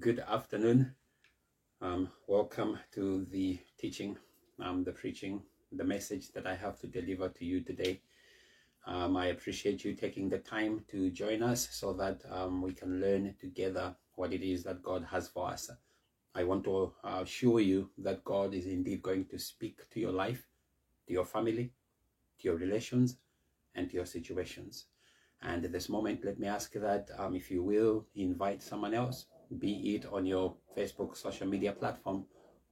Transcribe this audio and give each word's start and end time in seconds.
Good 0.00 0.20
afternoon. 0.20 0.94
Um, 1.80 2.10
welcome 2.28 2.78
to 2.92 3.26
the 3.32 3.58
teaching, 3.78 4.16
um, 4.60 4.84
the 4.84 4.92
preaching, 4.92 5.42
the 5.72 5.82
message 5.82 6.30
that 6.32 6.46
I 6.46 6.54
have 6.54 6.78
to 6.80 6.86
deliver 6.86 7.30
to 7.30 7.44
you 7.44 7.62
today. 7.62 8.02
Um, 8.86 9.16
I 9.16 9.28
appreciate 9.28 9.84
you 9.84 9.94
taking 9.94 10.28
the 10.28 10.38
time 10.38 10.84
to 10.90 11.10
join 11.10 11.42
us 11.42 11.68
so 11.72 11.94
that 11.94 12.20
um, 12.30 12.62
we 12.62 12.74
can 12.74 13.00
learn 13.00 13.34
together 13.40 13.96
what 14.14 14.32
it 14.32 14.42
is 14.42 14.62
that 14.64 14.82
God 14.82 15.04
has 15.10 15.26
for 15.26 15.48
us. 15.48 15.70
I 16.34 16.44
want 16.44 16.64
to 16.64 16.92
uh, 17.02 17.20
assure 17.22 17.60
you 17.60 17.90
that 17.98 18.22
God 18.24 18.54
is 18.54 18.66
indeed 18.66 19.02
going 19.02 19.24
to 19.30 19.38
speak 19.38 19.90
to 19.90 19.98
your 19.98 20.12
life, 20.12 20.46
to 21.06 21.12
your 21.14 21.24
family, 21.24 21.72
to 22.40 22.44
your 22.44 22.56
relations, 22.56 23.16
and 23.74 23.88
to 23.88 23.96
your 23.96 24.06
situations. 24.06 24.84
And 25.42 25.64
at 25.64 25.72
this 25.72 25.88
moment, 25.88 26.24
let 26.24 26.38
me 26.38 26.46
ask 26.46 26.72
that 26.74 27.08
um, 27.18 27.34
if 27.34 27.50
you 27.50 27.64
will 27.64 28.06
invite 28.14 28.62
someone 28.62 28.94
else, 28.94 29.26
be 29.58 29.94
it 29.94 30.06
on 30.12 30.26
your 30.26 30.54
Facebook 30.76 31.16
social 31.16 31.46
media 31.46 31.72
platform 31.72 32.24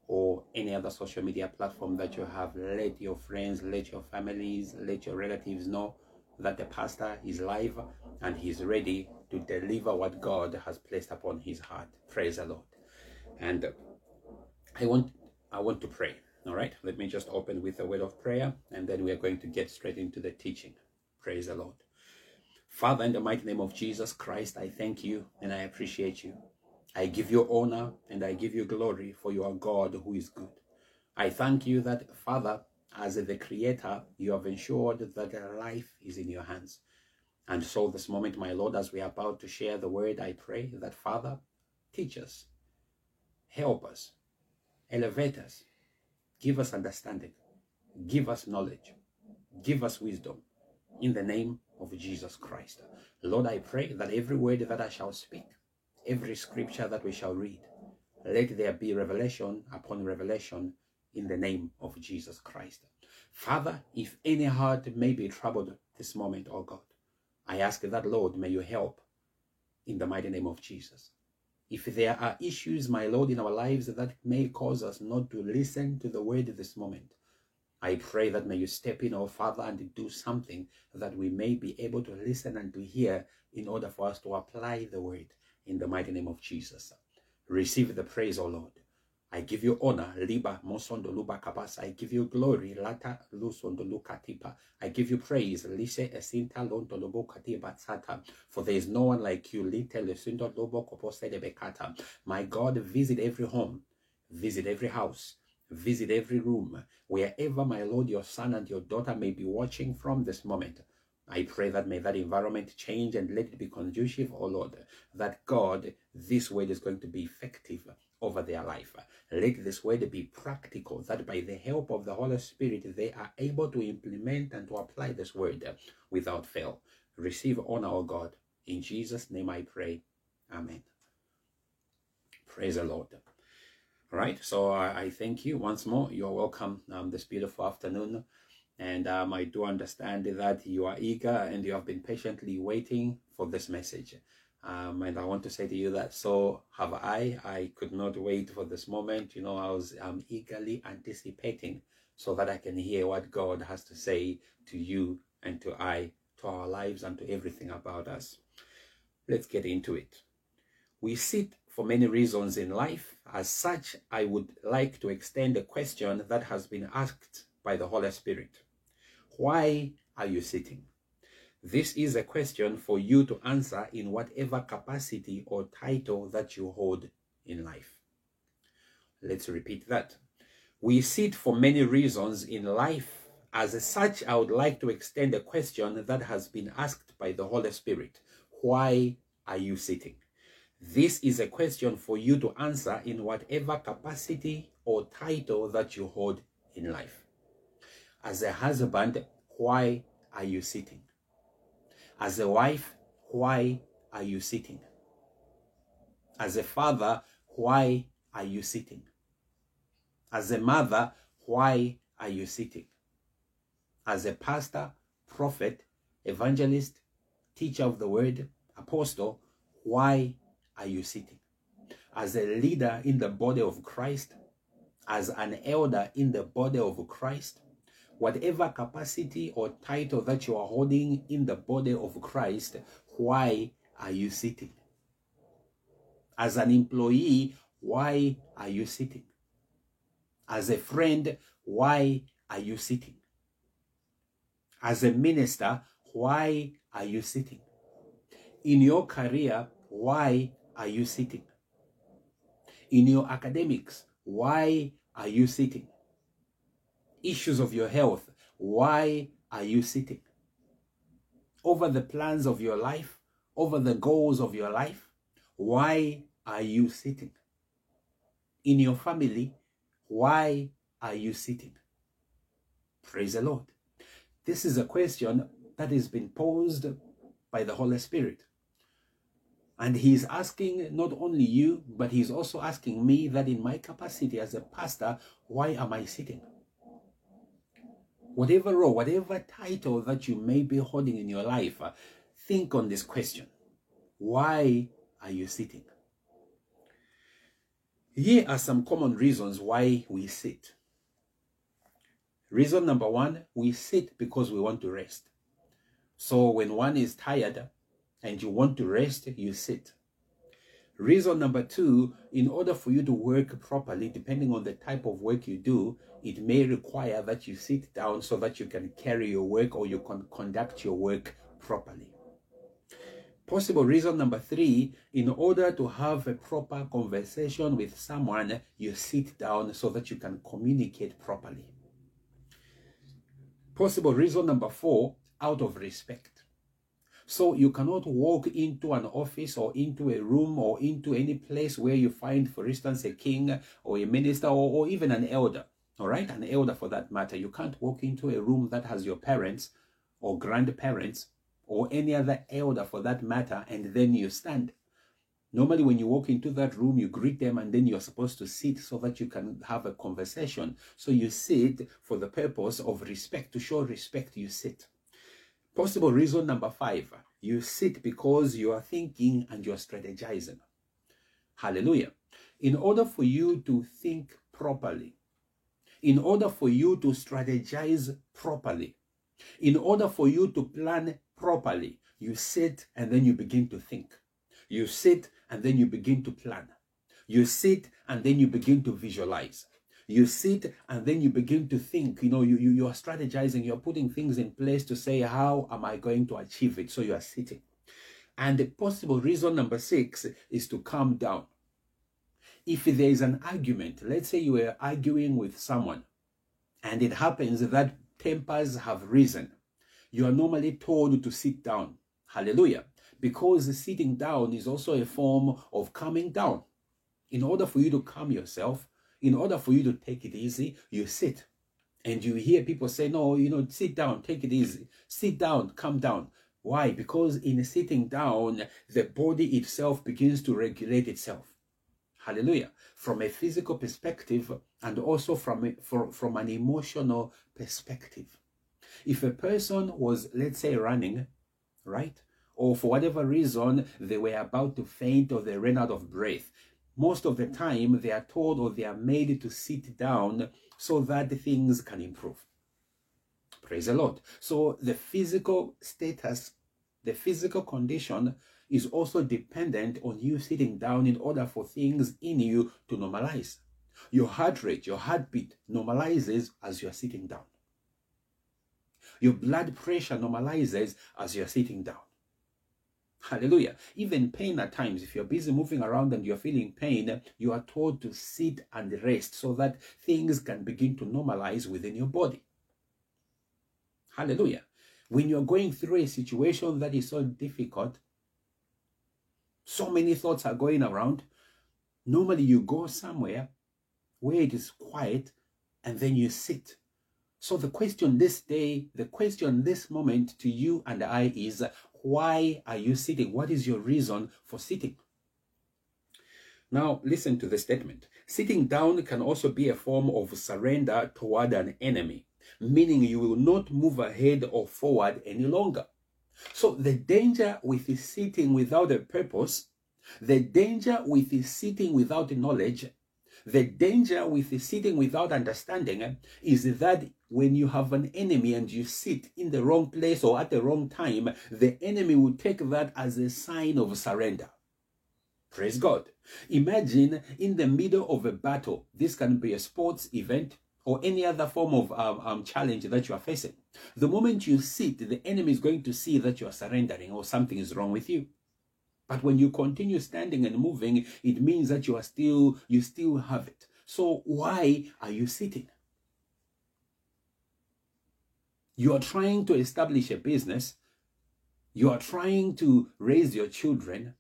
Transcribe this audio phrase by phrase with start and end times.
[0.08, 4.74] or any other social media platform that you have, let your friends, let your families,
[4.78, 5.94] let your relatives know
[6.38, 7.78] that the pastor is live
[8.22, 11.88] and he's ready to deliver what God has placed upon his heart.
[12.10, 12.62] Praise the Lord.
[13.40, 13.72] And
[14.78, 15.12] I want
[15.50, 16.16] I want to pray.
[16.46, 16.74] All right.
[16.82, 19.46] Let me just open with a word of prayer and then we are going to
[19.46, 20.74] get straight into the teaching.
[21.20, 21.74] Praise the Lord.
[22.68, 26.34] Father, in the mighty name of Jesus Christ, I thank you and I appreciate you.
[26.96, 30.30] I give you honor and I give you glory for you are God who is
[30.30, 30.48] good.
[31.14, 32.62] I thank you that, Father,
[32.98, 36.80] as the Creator, you have ensured that life is in your hands.
[37.48, 40.32] And so, this moment, my Lord, as we are about to share the word, I
[40.32, 41.38] pray that, Father,
[41.92, 42.46] teach us,
[43.48, 44.12] help us,
[44.90, 45.64] elevate us,
[46.40, 47.32] give us understanding,
[48.06, 48.94] give us knowledge,
[49.62, 50.38] give us wisdom
[51.02, 52.82] in the name of Jesus Christ.
[53.22, 55.44] Lord, I pray that every word that I shall speak,
[56.06, 57.58] every scripture that we shall read,
[58.24, 60.72] let there be revelation upon revelation
[61.14, 62.86] in the name of Jesus Christ.
[63.32, 66.80] Father, if any heart may be troubled this moment, oh God,
[67.48, 69.00] I ask that, Lord, may you help
[69.86, 71.10] in the mighty name of Jesus.
[71.70, 75.42] If there are issues, my Lord, in our lives that may cause us not to
[75.42, 77.14] listen to the word this moment,
[77.82, 81.54] I pray that may you step in, oh Father, and do something that we may
[81.54, 85.26] be able to listen and to hear in order for us to apply the word
[85.66, 86.92] in the mighty name of Jesus.
[87.48, 88.72] Receive the praise, O Lord.
[89.32, 91.82] I give you honor, liba mosondo luba kabasa.
[91.84, 94.54] I give you glory, lata lusondo lukatipa.
[94.80, 98.20] I give you praise, lise esinta londo lobo katiba sata.
[98.48, 101.98] For there is no one like you, lite lesundo lobo kopose bekata.
[102.24, 103.82] My God, visit every home,
[104.30, 105.36] visit every house,
[105.70, 110.24] visit every room, wherever my Lord, your son and your daughter may be watching from
[110.24, 110.80] this moment.
[111.28, 114.76] I pray that may that environment change and let it be conducive, oh Lord,
[115.14, 117.80] that God, this word is going to be effective
[118.22, 118.94] over their life.
[119.32, 123.32] Let this word be practical, that by the help of the Holy Spirit, they are
[123.38, 125.64] able to implement and to apply this word
[126.10, 126.80] without fail.
[127.16, 128.36] Receive honor, O God.
[128.66, 130.02] In Jesus' name I pray.
[130.52, 130.82] Amen.
[132.46, 133.08] Praise the Lord.
[134.12, 136.08] All right, so I, I thank you once more.
[136.12, 138.24] You're welcome um, this beautiful afternoon.
[138.78, 143.18] And um, I do understand that you are eager and you have been patiently waiting
[143.36, 144.16] for this message.
[144.62, 147.38] Um, and I want to say to you that so have I.
[147.44, 149.36] I could not wait for this moment.
[149.36, 151.82] You know, I was um, eagerly anticipating
[152.16, 156.10] so that I can hear what God has to say to you and to I,
[156.40, 158.38] to our lives and to everything about us.
[159.28, 160.16] Let's get into it.
[161.00, 163.16] We sit for many reasons in life.
[163.32, 167.86] As such, I would like to extend a question that has been asked by the
[167.86, 168.62] Holy Spirit.
[169.38, 170.84] Why are you sitting?
[171.62, 176.70] This is a question for you to answer in whatever capacity or title that you
[176.70, 177.08] hold
[177.44, 177.96] in life.
[179.20, 180.16] Let's repeat that.
[180.80, 183.28] We sit for many reasons in life.
[183.52, 187.46] As such, I would like to extend a question that has been asked by the
[187.46, 188.20] Holy Spirit.
[188.62, 189.16] Why
[189.46, 190.16] are you sitting?
[190.80, 196.08] This is a question for you to answer in whatever capacity or title that you
[196.08, 196.40] hold
[196.74, 197.25] in life.
[198.26, 199.24] As a husband,
[199.56, 200.02] why
[200.34, 201.00] are you sitting?
[202.18, 202.96] As a wife,
[203.30, 203.82] why
[204.12, 204.80] are you sitting?
[206.36, 207.22] As a father,
[207.54, 209.04] why are you sitting?
[210.32, 211.12] As a mother,
[211.44, 212.86] why are you sitting?
[214.04, 214.90] As a pastor,
[215.28, 215.84] prophet,
[216.24, 216.98] evangelist,
[217.54, 219.40] teacher of the word, apostle,
[219.84, 220.34] why
[220.76, 221.38] are you sitting?
[222.16, 224.34] As a leader in the body of Christ,
[225.06, 227.60] as an elder in the body of Christ,
[228.18, 232.76] whatever capacity or title that you are holding in the body of Christ,
[233.16, 234.72] why are you sitting?
[236.38, 239.24] As an employee, why are you sitting?
[240.48, 243.14] As a friend, why are you sitting?
[244.82, 245.82] As a minister,
[246.12, 247.60] why are you sitting?
[248.64, 251.42] In your career, why are you sitting?
[252.90, 255.88] In your academics, why are you sitting?
[257.22, 260.20] Issues of your health, why are you sitting?
[261.64, 263.18] Over the plans of your life,
[263.56, 265.08] over the goals of your life,
[265.56, 267.30] why are you sitting?
[268.64, 269.54] In your family,
[270.06, 270.70] why
[271.00, 271.72] are you sitting?
[273.02, 273.64] Praise the Lord.
[274.44, 276.86] This is a question that has been posed
[277.50, 278.42] by the Holy Spirit.
[279.78, 284.40] And he's asking not only you, but he's also asking me that in my capacity
[284.40, 286.40] as a pastor, why am I sitting?
[288.36, 291.92] Whatever role, whatever title that you may be holding in your life, uh,
[292.36, 293.46] think on this question.
[294.18, 294.88] Why
[295.22, 295.84] are you sitting?
[298.14, 300.74] Here are some common reasons why we sit.
[302.50, 305.30] Reason number one, we sit because we want to rest.
[306.18, 307.70] So when one is tired
[308.22, 309.94] and you want to rest, you sit.
[310.98, 315.20] Reason number two, in order for you to work properly, depending on the type of
[315.20, 319.30] work you do, it may require that you sit down so that you can carry
[319.30, 322.12] your work or you can conduct your work properly.
[323.46, 329.38] Possible reason number three, in order to have a proper conversation with someone, you sit
[329.38, 331.66] down so that you can communicate properly.
[333.74, 336.35] Possible reason number four, out of respect.
[337.28, 341.76] So you cannot walk into an office or into a room or into any place
[341.76, 345.64] where you find, for instance, a king or a minister or, or even an elder.
[345.98, 347.36] All right, an elder for that matter.
[347.36, 349.70] You can't walk into a room that has your parents
[350.20, 351.26] or grandparents
[351.66, 354.72] or any other elder for that matter and then you stand.
[355.52, 358.46] Normally, when you walk into that room, you greet them and then you're supposed to
[358.46, 360.76] sit so that you can have a conversation.
[360.96, 364.86] So you sit for the purpose of respect, to show respect, you sit.
[365.76, 367.12] Possible reason number five
[367.42, 370.58] you sit because you are thinking and you are strategizing.
[371.54, 372.12] Hallelujah.
[372.60, 375.16] In order for you to think properly,
[376.00, 378.96] in order for you to strategize properly,
[379.60, 384.14] in order for you to plan properly, you sit and then you begin to think.
[384.70, 386.68] You sit and then you begin to plan.
[387.26, 389.66] You sit and then you begin to visualize
[390.08, 393.64] you sit and then you begin to think you know you, you you are strategizing
[393.64, 396.90] you're putting things in place to say how am i going to achieve it?
[396.90, 397.62] So you are sitting.
[398.38, 401.46] And the possible reason number six is to calm down.
[402.66, 406.04] If there is an argument let's say you were arguing with someone
[406.82, 409.50] and it happens that tempers have risen
[410.10, 411.94] you are normally told to sit down.
[412.26, 412.84] Hallelujah.
[413.20, 416.62] Because sitting down is also a form of calming down.
[417.30, 418.86] In order for you to calm yourself
[419.26, 421.44] in order for you to take it easy, you sit.
[422.04, 424.86] And you hear people say, no, you know, sit down, take it easy.
[425.08, 426.28] Sit down, calm down.
[426.62, 426.92] Why?
[426.92, 431.46] Because in sitting down, the body itself begins to regulate itself.
[432.18, 432.70] Hallelujah.
[432.94, 434.52] From a physical perspective
[434.82, 438.26] and also from, from, from an emotional perspective.
[439.04, 441.26] If a person was, let's say, running,
[441.84, 442.20] right?
[442.54, 446.50] Or for whatever reason, they were about to faint or they ran out of breath
[446.96, 450.48] most of the time they are told or they are made to sit down
[450.78, 452.36] so that things can improve.
[453.62, 454.20] Praise the Lord.
[454.40, 456.52] So the physical status,
[457.04, 458.34] the physical condition
[458.70, 463.56] is also dependent on you sitting down in order for things in you to normalize.
[464.10, 467.44] Your heart rate, your heartbeat normalizes as you are sitting down.
[469.20, 472.05] Your blood pressure normalizes as you are sitting down.
[473.20, 473.76] Hallelujah.
[473.96, 477.64] Even pain at times, if you're busy moving around and you're feeling pain, you are
[477.66, 482.42] told to sit and rest so that things can begin to normalize within your body.
[484.16, 484.62] Hallelujah.
[485.08, 487.98] When you're going through a situation that is so difficult,
[489.64, 491.24] so many thoughts are going around,
[492.06, 493.48] normally you go somewhere
[494.20, 495.32] where it is quiet
[495.84, 496.76] and then you sit.
[497.38, 501.62] So the question this day, the question this moment to you and I is
[502.06, 503.32] why are you sitting?
[503.32, 504.94] What is your reason for sitting?
[506.70, 508.06] Now, listen to the statement.
[508.28, 512.24] Sitting down can also be a form of surrender toward an enemy,
[512.60, 515.84] meaning you will not move ahead or forward any longer.
[516.52, 519.66] So, the danger with sitting without a purpose,
[520.20, 522.86] the danger with sitting without knowledge,
[523.46, 528.84] the danger with sitting without understanding is that when you have an enemy and you
[528.84, 532.92] sit in the wrong place or at the wrong time, the enemy will take that
[532.96, 534.50] as a sign of surrender.
[535.50, 536.06] Praise God.
[536.50, 541.24] Imagine in the middle of a battle, this can be a sports event or any
[541.24, 543.54] other form of um, um, challenge that you are facing.
[543.96, 547.24] The moment you sit, the enemy is going to see that you are surrendering or
[547.24, 548.26] something is wrong with you.
[549.08, 553.18] But when you continue standing and moving, it means that you are still, you still
[553.18, 553.66] have it.
[553.84, 555.68] So why are you sitting?
[558.76, 560.74] You are trying to establish a business.
[561.72, 564.14] You are trying to raise your children.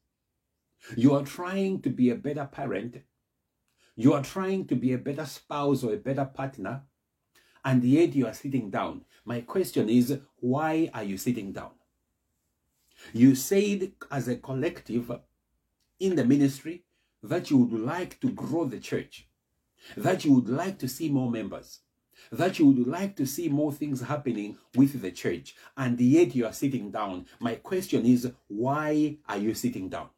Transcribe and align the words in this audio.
You 0.96 1.14
are 1.14 1.24
trying 1.24 1.82
to 1.82 1.90
be 1.90 2.10
a 2.10 2.14
better 2.14 2.46
parent. 2.46 2.98
You 3.96 4.12
are 4.12 4.22
trying 4.22 4.66
to 4.66 4.76
be 4.76 4.92
a 4.92 4.98
better 4.98 5.26
spouse 5.26 5.82
or 5.82 5.94
a 5.94 5.98
better 5.98 6.24
partner. 6.24 6.82
And 7.64 7.82
yet 7.82 8.14
you 8.14 8.26
are 8.26 8.34
sitting 8.34 8.70
down. 8.70 9.04
My 9.24 9.40
question 9.40 9.88
is, 9.88 10.20
why 10.36 10.90
are 10.94 11.02
you 11.02 11.18
sitting 11.18 11.52
down? 11.52 11.72
You 13.12 13.34
said 13.34 13.92
as 14.10 14.28
a 14.28 14.36
collective 14.36 15.10
in 15.98 16.16
the 16.16 16.24
ministry 16.24 16.84
that 17.22 17.50
you 17.50 17.58
would 17.58 17.80
like 17.80 18.20
to 18.20 18.30
grow 18.30 18.64
the 18.64 18.78
church, 18.78 19.28
that 19.96 20.24
you 20.24 20.32
would 20.32 20.48
like 20.48 20.78
to 20.78 20.88
see 20.88 21.08
more 21.08 21.30
members, 21.30 21.80
that 22.32 22.58
you 22.58 22.66
would 22.66 22.86
like 22.86 23.16
to 23.16 23.26
see 23.26 23.48
more 23.48 23.72
things 23.72 24.00
happening 24.00 24.58
with 24.74 25.00
the 25.00 25.10
church, 25.10 25.54
and 25.76 26.00
yet 26.00 26.34
you 26.34 26.46
are 26.46 26.52
sitting 26.52 26.90
down. 26.90 27.26
My 27.40 27.56
question 27.56 28.04
is, 28.04 28.30
why 28.48 29.18
are 29.28 29.38
you 29.38 29.54
sitting 29.54 29.88
down? 29.88 30.08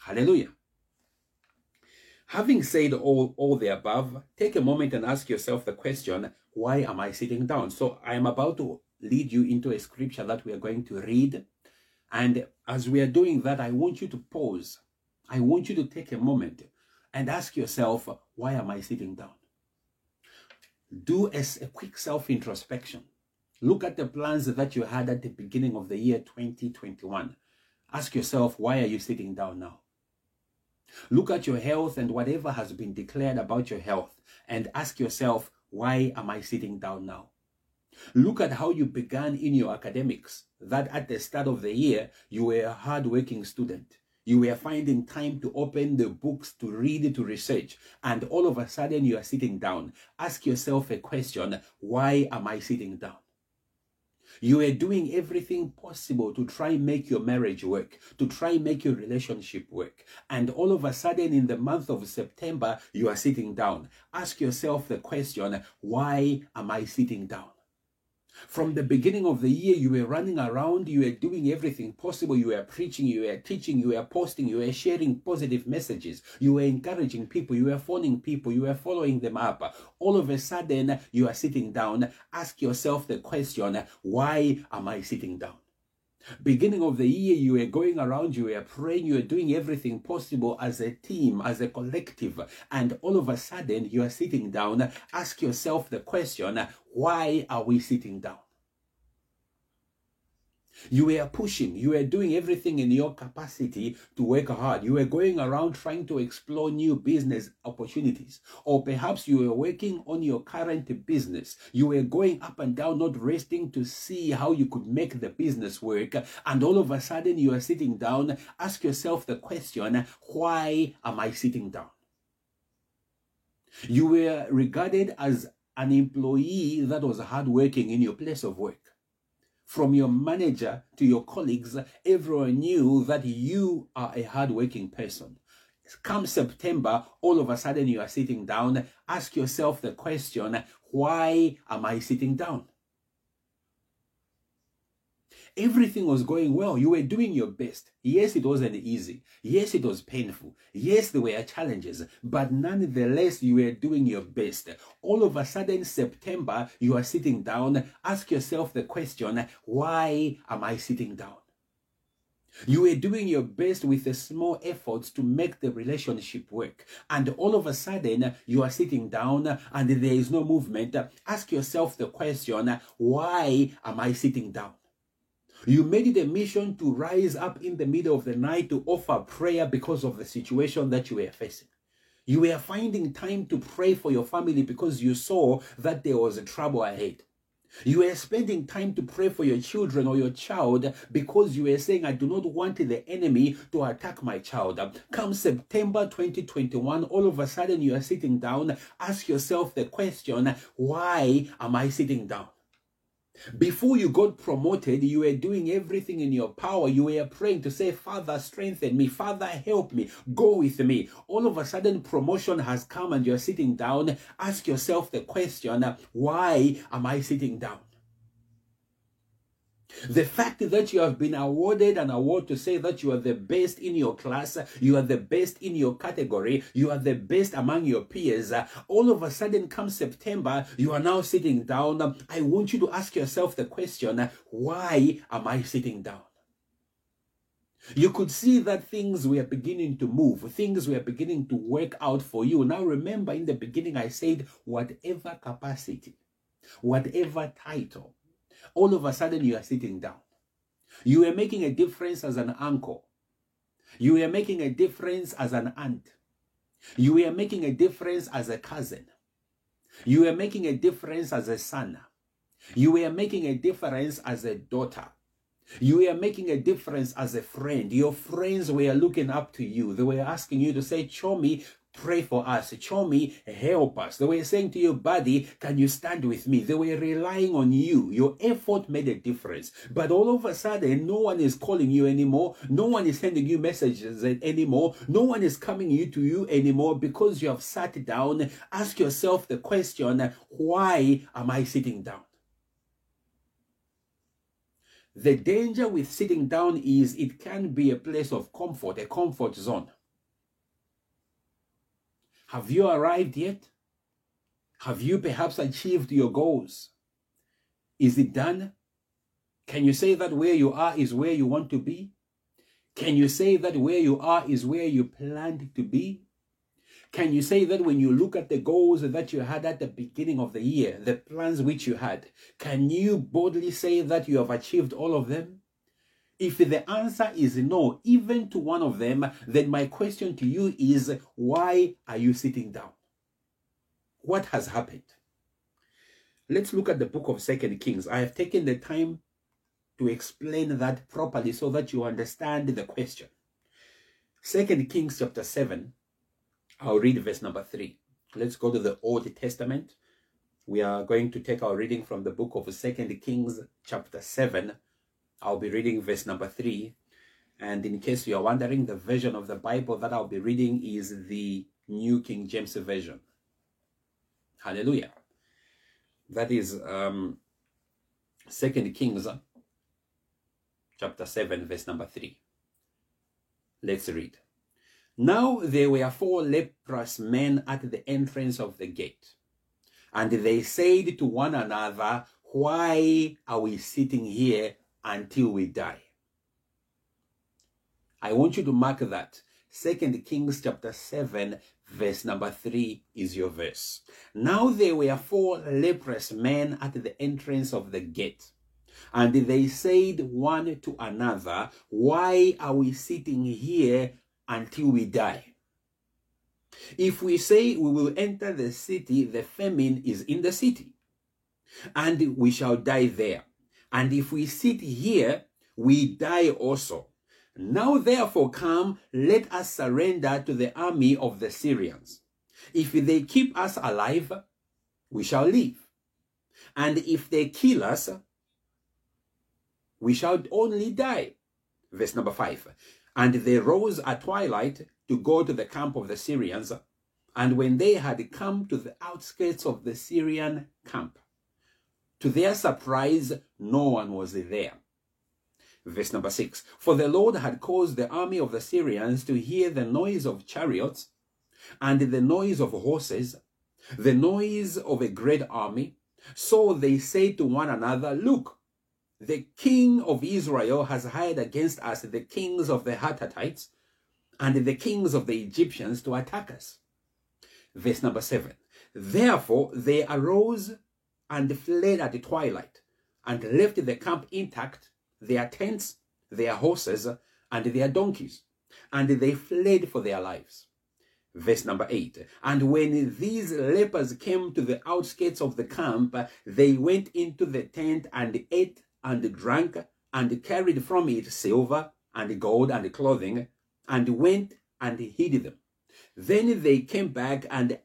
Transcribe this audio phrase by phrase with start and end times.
[0.00, 0.48] Hallelujah.
[2.26, 6.78] Having said all, all the above, take a moment and ask yourself the question, why
[6.78, 7.70] am I sitting down?
[7.70, 11.00] So I am about to lead you into a scripture that we are going to
[11.00, 11.44] read.
[12.12, 14.80] And as we are doing that, I want you to pause.
[15.28, 16.62] I want you to take a moment
[17.12, 19.32] and ask yourself, why am I sitting down?
[21.04, 23.04] Do a, a quick self introspection.
[23.60, 27.36] Look at the plans that you had at the beginning of the year 2021.
[27.92, 29.80] Ask yourself, why are you sitting down now?
[31.10, 35.50] Look at your health and whatever has been declared about your health and ask yourself,
[35.70, 37.30] why am I sitting down now?
[38.14, 42.10] Look at how you began in your academics, that at the start of the year,
[42.28, 43.98] you were a hardworking student.
[44.24, 48.58] You were finding time to open the books, to read, to research, and all of
[48.58, 49.92] a sudden you are sitting down.
[50.18, 53.18] Ask yourself a question why am I sitting down?
[54.40, 58.64] You are doing everything possible to try and make your marriage work, to try and
[58.64, 60.04] make your relationship work.
[60.28, 63.88] And all of a sudden, in the month of September, you are sitting down.
[64.12, 67.55] Ask yourself the question why am I sitting down?
[68.48, 72.36] From the beginning of the year, you were running around, you were doing everything possible.
[72.36, 76.54] You were preaching, you were teaching, you were posting, you were sharing positive messages, you
[76.54, 79.74] were encouraging people, you were phoning people, you were following them up.
[79.98, 82.12] All of a sudden, you are sitting down.
[82.32, 85.54] Ask yourself the question why am I sitting down?
[86.42, 90.00] Beginning of the year, you were going around, you were praying, you were doing everything
[90.00, 92.40] possible as a team, as a collective,
[92.72, 94.90] and all of a sudden you are sitting down.
[95.12, 96.66] Ask yourself the question
[96.96, 98.38] why are we sitting down?
[100.88, 104.82] You were pushing, you were doing everything in your capacity to work hard.
[104.82, 108.40] You were going around trying to explore new business opportunities.
[108.64, 111.56] Or perhaps you were working on your current business.
[111.72, 115.28] You were going up and down, not resting to see how you could make the
[115.28, 116.14] business work.
[116.46, 118.38] And all of a sudden, you are sitting down.
[118.58, 121.90] Ask yourself the question why am I sitting down?
[123.82, 125.46] You were regarded as
[125.76, 128.80] an employee that was hardworking in your place of work
[129.66, 135.36] from your manager to your colleagues, everyone knew that you are a hardworking person.
[136.02, 138.86] Come September, all of a sudden you are sitting down.
[139.08, 142.66] Ask yourself the question why am I sitting down?
[145.56, 146.76] Everything was going well.
[146.76, 147.90] You were doing your best.
[148.02, 149.22] Yes, it wasn't easy.
[149.42, 150.54] Yes, it was painful.
[150.74, 154.68] Yes, there were challenges, but nonetheless, you were doing your best.
[155.00, 157.90] All of a sudden, September, you are sitting down.
[158.04, 161.36] Ask yourself the question why am I sitting down?
[162.66, 166.86] You were doing your best with the small efforts to make the relationship work.
[167.10, 170.96] And all of a sudden, you are sitting down and there is no movement.
[171.26, 174.72] Ask yourself the question why am I sitting down?
[175.68, 178.84] You made it a mission to rise up in the middle of the night to
[178.86, 181.66] offer prayer because of the situation that you were facing.
[182.24, 186.36] You were finding time to pray for your family because you saw that there was
[186.36, 187.24] a trouble ahead.
[187.84, 191.78] You were spending time to pray for your children or your child because you were
[191.78, 194.80] saying, I do not want the enemy to attack my child.
[195.10, 198.76] Come September 2021, all of a sudden you are sitting down.
[199.00, 202.46] Ask yourself the question, why am I sitting down?
[203.58, 206.88] Before you got promoted, you were doing everything in your power.
[206.88, 209.08] You were praying to say, Father, strengthen me.
[209.08, 210.10] Father, help me.
[210.34, 211.08] Go with me.
[211.28, 214.16] All of a sudden, promotion has come and you're sitting down.
[214.38, 217.78] Ask yourself the question, why am I sitting down?
[220.08, 223.34] The fact that you have been awarded an award to say that you are the
[223.34, 227.54] best in your class, you are the best in your category, you are the best
[227.54, 228.52] among your peers,
[228.88, 232.16] all of a sudden come September, you are now sitting down.
[232.28, 236.20] I want you to ask yourself the question, why am I sitting down?
[237.94, 242.20] You could see that things were beginning to move, things were beginning to work out
[242.20, 242.64] for you.
[242.64, 246.18] Now, remember, in the beginning, I said, whatever capacity,
[246.80, 248.15] whatever title,
[248.74, 250.16] all of a sudden you are sitting down.
[251.04, 253.04] You are making a difference as an uncle.
[253.98, 256.10] You are making a difference as an aunt.
[256.96, 259.06] You are making a difference as a cousin.
[260.04, 261.98] You are making a difference as a son.
[262.74, 265.08] You are making a difference as a daughter.
[265.80, 267.92] You were making a difference as a friend.
[267.92, 269.94] Your friends were looking up to you.
[269.94, 271.64] They were asking you to say, Chomi,
[271.96, 272.72] pray for us.
[272.74, 274.18] Chomi, help us.
[274.18, 276.60] They were saying to your buddy, can you stand with me?
[276.60, 278.10] They were relying on you.
[278.10, 279.72] Your effort made a difference.
[279.90, 282.56] But all of a sudden, no one is calling you anymore.
[282.68, 284.94] No one is sending you messages anymore.
[285.08, 288.50] No one is coming to you anymore because you have sat down.
[288.70, 292.20] Ask yourself the question, why am I sitting down?
[295.18, 299.54] The danger with sitting down is it can be a place of comfort, a comfort
[299.54, 299.88] zone.
[302.46, 303.68] Have you arrived yet?
[304.80, 306.90] Have you perhaps achieved your goals?
[307.98, 308.72] Is it done?
[309.66, 312.12] Can you say that where you are is where you want to be?
[312.94, 316.22] Can you say that where you are is where you planned to be?
[317.12, 319.86] Can you say that when you look at the goals that you had at the
[319.86, 322.26] beginning of the year, the plans which you had,
[322.58, 325.60] can you boldly say that you have achieved all of them?
[326.38, 330.74] If the answer is no, even to one of them, then my question to you
[330.78, 332.90] is why are you sitting down?
[334.20, 335.02] What has happened?
[336.48, 338.06] Let's look at the book of Second Kings.
[338.06, 339.20] I have taken the time
[339.98, 343.28] to explain that properly so that you understand the question.
[344.42, 345.92] Second Kings chapter 7,
[346.80, 347.98] I'll read verse number 3.
[348.34, 349.94] Let's go to the Old Testament.
[350.66, 354.72] We are going to take our reading from the book of Second Kings chapter 7
[355.42, 356.94] I'll be reading verse number three.
[357.58, 360.84] And in case you are wondering, the version of the Bible that I'll be reading
[360.84, 363.20] is the New King James Version.
[364.62, 365.12] Hallelujah.
[366.28, 367.38] That is um,
[368.48, 369.26] Second Kings
[370.98, 372.36] chapter 7, verse number 3.
[373.82, 374.36] Let's read.
[375.16, 379.34] Now there were four leprous men at the entrance of the gate.
[380.12, 384.74] And they said to one another, Why are we sitting here
[385.06, 386.02] until we die.
[388.20, 389.40] I want you to mark that.
[389.70, 391.58] Second Kings chapter 7,
[391.88, 394.00] verse number 3 is your verse.
[394.34, 398.50] Now there were four leprous men at the entrance of the gate.
[399.12, 404.14] And they said one to another, Why are we sitting here
[404.48, 405.44] until we die?
[406.98, 410.94] If we say we will enter the city, the famine is in the city,
[411.94, 413.44] and we shall die there.
[413.92, 415.44] And if we sit here,
[415.76, 417.08] we die also.
[417.56, 422.20] Now therefore come, let us surrender to the army of the Syrians.
[422.74, 424.32] If they keep us alive,
[425.10, 425.86] we shall live.
[426.76, 428.10] And if they kill us,
[430.00, 431.34] we shall only die.
[431.90, 432.66] Verse number five.
[433.14, 436.72] And they rose at twilight to go to the camp of the Syrians.
[437.34, 441.18] And when they had come to the outskirts of the Syrian camp,
[442.26, 444.72] to their surprise, no one was there.
[445.84, 446.64] Verse number six.
[446.76, 450.44] For the Lord had caused the army of the Syrians to hear the noise of
[450.44, 451.10] chariots
[451.80, 453.36] and the noise of horses,
[453.96, 455.98] the noise of a great army.
[456.34, 458.58] So they said to one another, Look,
[459.20, 463.68] the king of Israel has hired against us the kings of the Hittites
[464.40, 466.78] and the kings of the Egyptians to attack us.
[467.72, 468.54] Verse number seven.
[468.96, 470.72] Therefore they arose
[471.30, 472.80] and fled at the twilight,
[473.24, 475.96] and left the camp intact, their tents,
[476.30, 477.08] their horses,
[477.50, 478.42] and their donkeys,
[478.92, 480.66] and they fled for their lives.
[481.34, 486.72] Verse number 8 And when these lepers came to the outskirts of the camp, they
[486.72, 489.76] went into the tent and ate and drank
[490.14, 493.48] and carried from it silver and gold and clothing
[493.86, 495.58] and went and hid them.
[496.16, 497.78] Then they came back and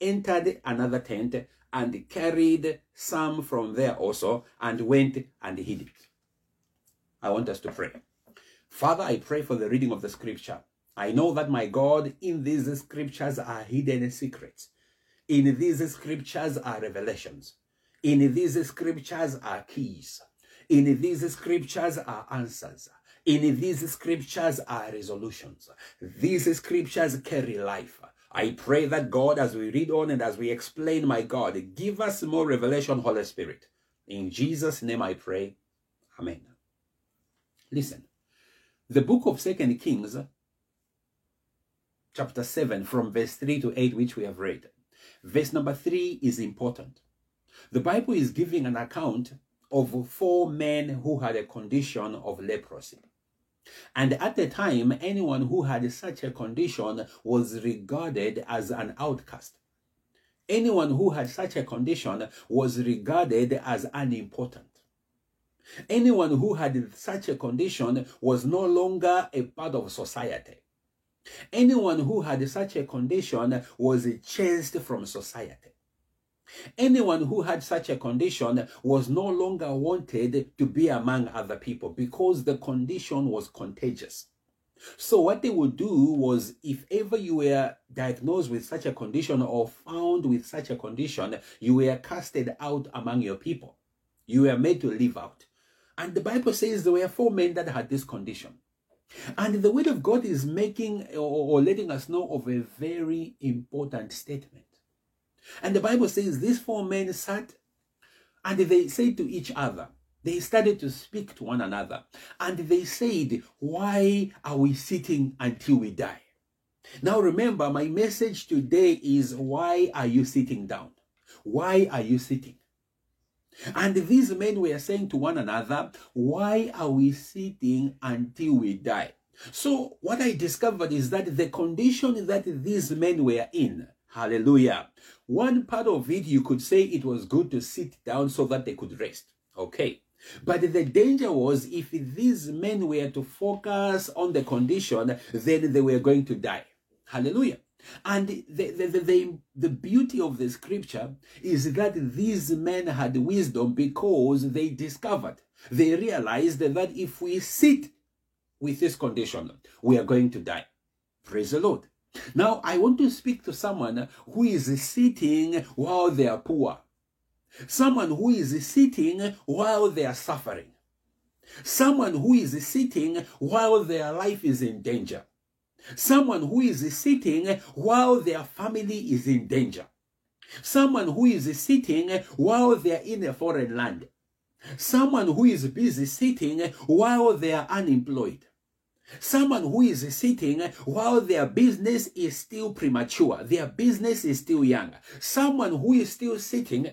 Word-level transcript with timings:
entered 0.00 0.60
another 0.64 0.98
tent 0.98 1.46
and 1.72 2.08
carried 2.08 2.80
some 2.94 3.42
from 3.42 3.74
there 3.74 3.96
also 3.96 4.44
and 4.60 4.80
went 4.82 5.26
and 5.42 5.58
hid 5.58 5.82
it. 5.82 6.08
I 7.22 7.30
want 7.30 7.48
us 7.48 7.60
to 7.60 7.70
pray. 7.70 7.90
Father, 8.68 9.04
I 9.04 9.18
pray 9.18 9.42
for 9.42 9.56
the 9.56 9.68
reading 9.68 9.92
of 9.92 10.00
the 10.00 10.08
scripture. 10.08 10.60
I 10.96 11.12
know 11.12 11.32
that 11.32 11.50
my 11.50 11.66
God, 11.66 12.14
in 12.20 12.44
these 12.44 12.80
scriptures 12.80 13.38
are 13.38 13.62
hidden 13.62 14.10
secrets. 14.10 14.68
In 15.28 15.58
these 15.58 15.92
scriptures 15.92 16.58
are 16.58 16.80
revelations. 16.80 17.54
In 18.02 18.34
these 18.34 18.66
scriptures 18.66 19.36
are 19.36 19.62
keys. 19.62 20.20
In 20.68 21.00
these 21.00 21.32
scriptures 21.32 21.98
are 21.98 22.26
answers. 22.30 22.88
In 23.26 23.60
these 23.60 23.90
scriptures 23.90 24.60
are 24.60 24.90
resolutions. 24.92 25.68
These 26.00 26.56
scriptures 26.56 27.20
carry 27.24 27.58
life. 27.58 28.00
I 28.32 28.52
pray 28.52 28.86
that 28.86 29.10
God, 29.10 29.38
as 29.38 29.56
we 29.56 29.70
read 29.70 29.90
on 29.90 30.10
and 30.10 30.22
as 30.22 30.36
we 30.36 30.50
explain, 30.50 31.06
my 31.06 31.22
God, 31.22 31.74
give 31.74 32.00
us 32.00 32.22
more 32.22 32.46
revelation, 32.46 33.00
Holy 33.00 33.24
Spirit. 33.24 33.66
In 34.06 34.30
Jesus' 34.30 34.82
name 34.82 35.02
I 35.02 35.14
pray. 35.14 35.56
Amen. 36.18 36.40
Listen, 37.72 38.04
the 38.88 39.02
book 39.02 39.26
of 39.26 39.40
Second 39.40 39.76
Kings, 39.78 40.16
chapter 42.14 42.44
7, 42.44 42.84
from 42.84 43.12
verse 43.12 43.34
3 43.34 43.60
to 43.62 43.72
8, 43.76 43.96
which 43.96 44.16
we 44.16 44.24
have 44.24 44.38
read. 44.38 44.68
Verse 45.24 45.52
number 45.52 45.74
3 45.74 46.20
is 46.22 46.38
important. 46.38 47.00
The 47.72 47.80
Bible 47.80 48.14
is 48.14 48.30
giving 48.30 48.64
an 48.64 48.76
account 48.76 49.32
of 49.72 50.08
four 50.08 50.50
men 50.50 50.88
who 50.88 51.18
had 51.18 51.36
a 51.36 51.44
condition 51.44 52.14
of 52.14 52.40
leprosy. 52.40 52.98
And 53.94 54.14
at 54.14 54.36
the 54.36 54.48
time, 54.48 54.92
anyone 55.00 55.46
who 55.46 55.62
had 55.62 55.90
such 55.92 56.22
a 56.24 56.30
condition 56.30 57.06
was 57.24 57.62
regarded 57.62 58.44
as 58.48 58.70
an 58.70 58.94
outcast. 58.98 59.56
Anyone 60.48 60.90
who 60.90 61.10
had 61.10 61.30
such 61.30 61.56
a 61.56 61.62
condition 61.62 62.28
was 62.48 62.82
regarded 62.82 63.52
as 63.64 63.86
unimportant. 63.94 64.66
Anyone 65.88 66.30
who 66.30 66.54
had 66.54 66.92
such 66.94 67.28
a 67.28 67.36
condition 67.36 68.06
was 68.20 68.44
no 68.44 68.66
longer 68.66 69.28
a 69.32 69.42
part 69.42 69.74
of 69.74 69.92
society. 69.92 70.56
Anyone 71.52 72.00
who 72.00 72.22
had 72.22 72.48
such 72.48 72.76
a 72.76 72.84
condition 72.84 73.64
was 73.78 74.08
chased 74.24 74.78
from 74.80 75.06
society. 75.06 75.70
Anyone 76.76 77.24
who 77.24 77.42
had 77.42 77.62
such 77.62 77.90
a 77.90 77.96
condition 77.96 78.68
was 78.82 79.08
no 79.08 79.26
longer 79.26 79.74
wanted 79.74 80.56
to 80.58 80.66
be 80.66 80.88
among 80.88 81.28
other 81.28 81.56
people 81.56 81.90
because 81.90 82.44
the 82.44 82.58
condition 82.58 83.26
was 83.28 83.48
contagious. 83.48 84.26
So, 84.96 85.20
what 85.20 85.42
they 85.42 85.50
would 85.50 85.76
do 85.76 85.94
was, 85.94 86.54
if 86.62 86.86
ever 86.90 87.16
you 87.16 87.36
were 87.36 87.76
diagnosed 87.92 88.50
with 88.50 88.64
such 88.64 88.86
a 88.86 88.92
condition 88.92 89.42
or 89.42 89.68
found 89.68 90.24
with 90.24 90.46
such 90.46 90.70
a 90.70 90.76
condition, 90.76 91.36
you 91.60 91.74
were 91.74 91.96
casted 91.96 92.56
out 92.58 92.88
among 92.94 93.20
your 93.20 93.36
people. 93.36 93.76
You 94.26 94.42
were 94.42 94.58
made 94.58 94.80
to 94.80 94.90
live 94.90 95.18
out. 95.18 95.44
And 95.98 96.14
the 96.14 96.22
Bible 96.22 96.54
says 96.54 96.82
there 96.82 96.94
were 96.94 97.08
four 97.08 97.30
men 97.30 97.52
that 97.54 97.68
had 97.68 97.90
this 97.90 98.04
condition. 98.04 98.54
And 99.36 99.62
the 99.62 99.70
Word 99.70 99.88
of 99.88 100.02
God 100.02 100.24
is 100.24 100.46
making 100.46 101.08
or 101.14 101.60
letting 101.60 101.90
us 101.90 102.08
know 102.08 102.28
of 102.28 102.48
a 102.48 102.60
very 102.60 103.34
important 103.40 104.12
statement. 104.12 104.64
And 105.62 105.74
the 105.74 105.80
Bible 105.80 106.08
says 106.08 106.40
these 106.40 106.60
four 106.60 106.84
men 106.84 107.12
sat 107.12 107.54
and 108.44 108.58
they 108.58 108.88
said 108.88 109.16
to 109.18 109.30
each 109.30 109.52
other, 109.54 109.88
they 110.22 110.40
started 110.40 110.78
to 110.80 110.90
speak 110.90 111.34
to 111.36 111.44
one 111.44 111.60
another 111.60 112.04
and 112.38 112.58
they 112.58 112.84
said, 112.84 113.42
Why 113.58 114.32
are 114.44 114.56
we 114.56 114.74
sitting 114.74 115.36
until 115.40 115.76
we 115.76 115.90
die? 115.92 116.22
Now 117.02 117.20
remember, 117.20 117.70
my 117.70 117.84
message 117.84 118.46
today 118.46 118.92
is 118.92 119.34
why 119.34 119.90
are 119.94 120.06
you 120.06 120.24
sitting 120.24 120.66
down? 120.66 120.90
Why 121.42 121.88
are 121.90 122.00
you 122.00 122.18
sitting? 122.18 122.56
And 123.74 123.94
these 123.94 124.30
men 124.32 124.60
were 124.60 124.78
saying 124.78 125.08
to 125.10 125.16
one 125.16 125.38
another, 125.38 125.92
Why 126.12 126.70
are 126.74 126.90
we 126.90 127.12
sitting 127.12 127.96
until 128.02 128.54
we 128.54 128.74
die? 128.74 129.12
So, 129.52 129.96
what 130.00 130.20
I 130.20 130.32
discovered 130.32 130.92
is 130.92 131.10
that 131.10 131.34
the 131.36 131.48
condition 131.48 132.26
that 132.26 132.44
these 132.44 132.90
men 132.90 133.24
were 133.24 133.48
in, 133.52 133.88
hallelujah, 134.12 134.88
one 135.26 135.64
part 135.64 135.86
of 135.86 136.10
it 136.10 136.24
you 136.24 136.42
could 136.42 136.62
say 136.62 136.82
it 136.82 137.04
was 137.04 137.24
good 137.24 137.50
to 137.50 137.60
sit 137.60 138.02
down 138.04 138.28
so 138.28 138.46
that 138.46 138.64
they 138.64 138.74
could 138.74 138.98
rest. 138.98 139.26
Okay. 139.56 140.02
But 140.44 140.60
the 140.60 140.84
danger 140.84 141.32
was 141.32 141.64
if 141.66 141.90
these 141.90 142.48
men 142.48 142.86
were 142.86 143.08
to 143.10 143.22
focus 143.22 144.10
on 144.14 144.32
the 144.32 144.42
condition, 144.42 145.18
then 145.32 145.72
they 145.72 145.80
were 145.80 145.98
going 145.98 146.24
to 146.26 146.34
die. 146.34 146.64
Hallelujah. 147.06 147.58
And 148.04 148.28
the, 148.28 148.44
the, 148.48 148.86
the, 148.86 149.38
the, 149.56 149.68
beauty 149.68 150.20
of 150.20 150.36
the 150.36 150.50
scripture 150.50 151.14
is 151.42 151.72
that 151.72 151.94
these 152.14 152.50
men 152.50 152.86
had 152.86 153.16
wisdom 153.16 153.72
because 153.72 154.52
they 154.52 154.68
discovered, 154.68 155.36
they 155.70 155.94
realized 155.94 156.58
that 156.58 156.94
if 156.94 157.22
we 157.22 157.40
sit 157.40 157.90
with 158.60 158.80
this 158.80 158.96
condition, 158.96 159.50
we 159.82 159.98
are 159.98 160.04
going 160.04 160.30
to 160.30 160.40
die. 160.40 160.66
Praise 161.24 161.52
the 161.52 161.60
Lord. 161.60 161.86
Now, 162.34 162.60
I 162.64 162.78
want 162.78 162.98
to 162.98 163.10
speak 163.10 163.44
to 163.44 163.52
someone 163.52 164.08
who 164.32 164.44
is 164.44 164.82
sitting 164.82 165.62
while 165.76 166.10
they 166.10 166.28
are 166.28 166.38
poor. 166.38 166.78
Someone 167.66 168.08
who 168.10 168.30
is 168.30 168.66
sitting 168.66 169.34
while 169.46 169.90
they 169.90 170.06
are 170.06 170.14
suffering. 170.14 170.72
Someone 171.64 172.14
who 172.14 172.34
is 172.34 172.66
sitting 172.66 173.16
while 173.38 173.82
their 173.82 174.12
life 174.12 174.44
is 174.44 174.62
in 174.62 174.82
danger. 174.82 175.24
Someone 175.96 176.42
who 176.42 176.60
is 176.60 176.96
sitting 176.96 177.58
while 177.74 178.20
their 178.20 178.44
family 178.44 178.98
is 179.12 179.26
in 179.26 179.46
danger. 179.46 179.86
Someone 180.62 181.08
who 181.08 181.26
is 181.26 181.60
sitting 181.60 182.10
while 182.36 182.76
they 182.76 182.96
are 182.96 183.02
in 183.02 183.24
a 183.24 183.32
foreign 183.32 183.76
land. 183.76 184.08
Someone 184.76 185.26
who 185.26 185.44
is 185.44 185.66
busy 185.68 186.06
sitting 186.06 186.60
while 186.86 187.32
they 187.36 187.52
are 187.52 187.66
unemployed. 187.68 188.44
Someone 189.18 189.62
who 189.62 189.82
is 189.82 190.14
sitting 190.14 190.60
while 190.84 191.20
their 191.20 191.46
business 191.46 192.08
is 192.08 192.36
still 192.36 192.72
premature, 192.72 193.42
their 193.42 193.66
business 193.66 194.24
is 194.24 194.38
still 194.38 194.62
young. 194.62 194.92
Someone 195.18 195.72
who 195.72 195.94
is 195.94 196.12
still 196.12 196.38
sitting 196.38 196.92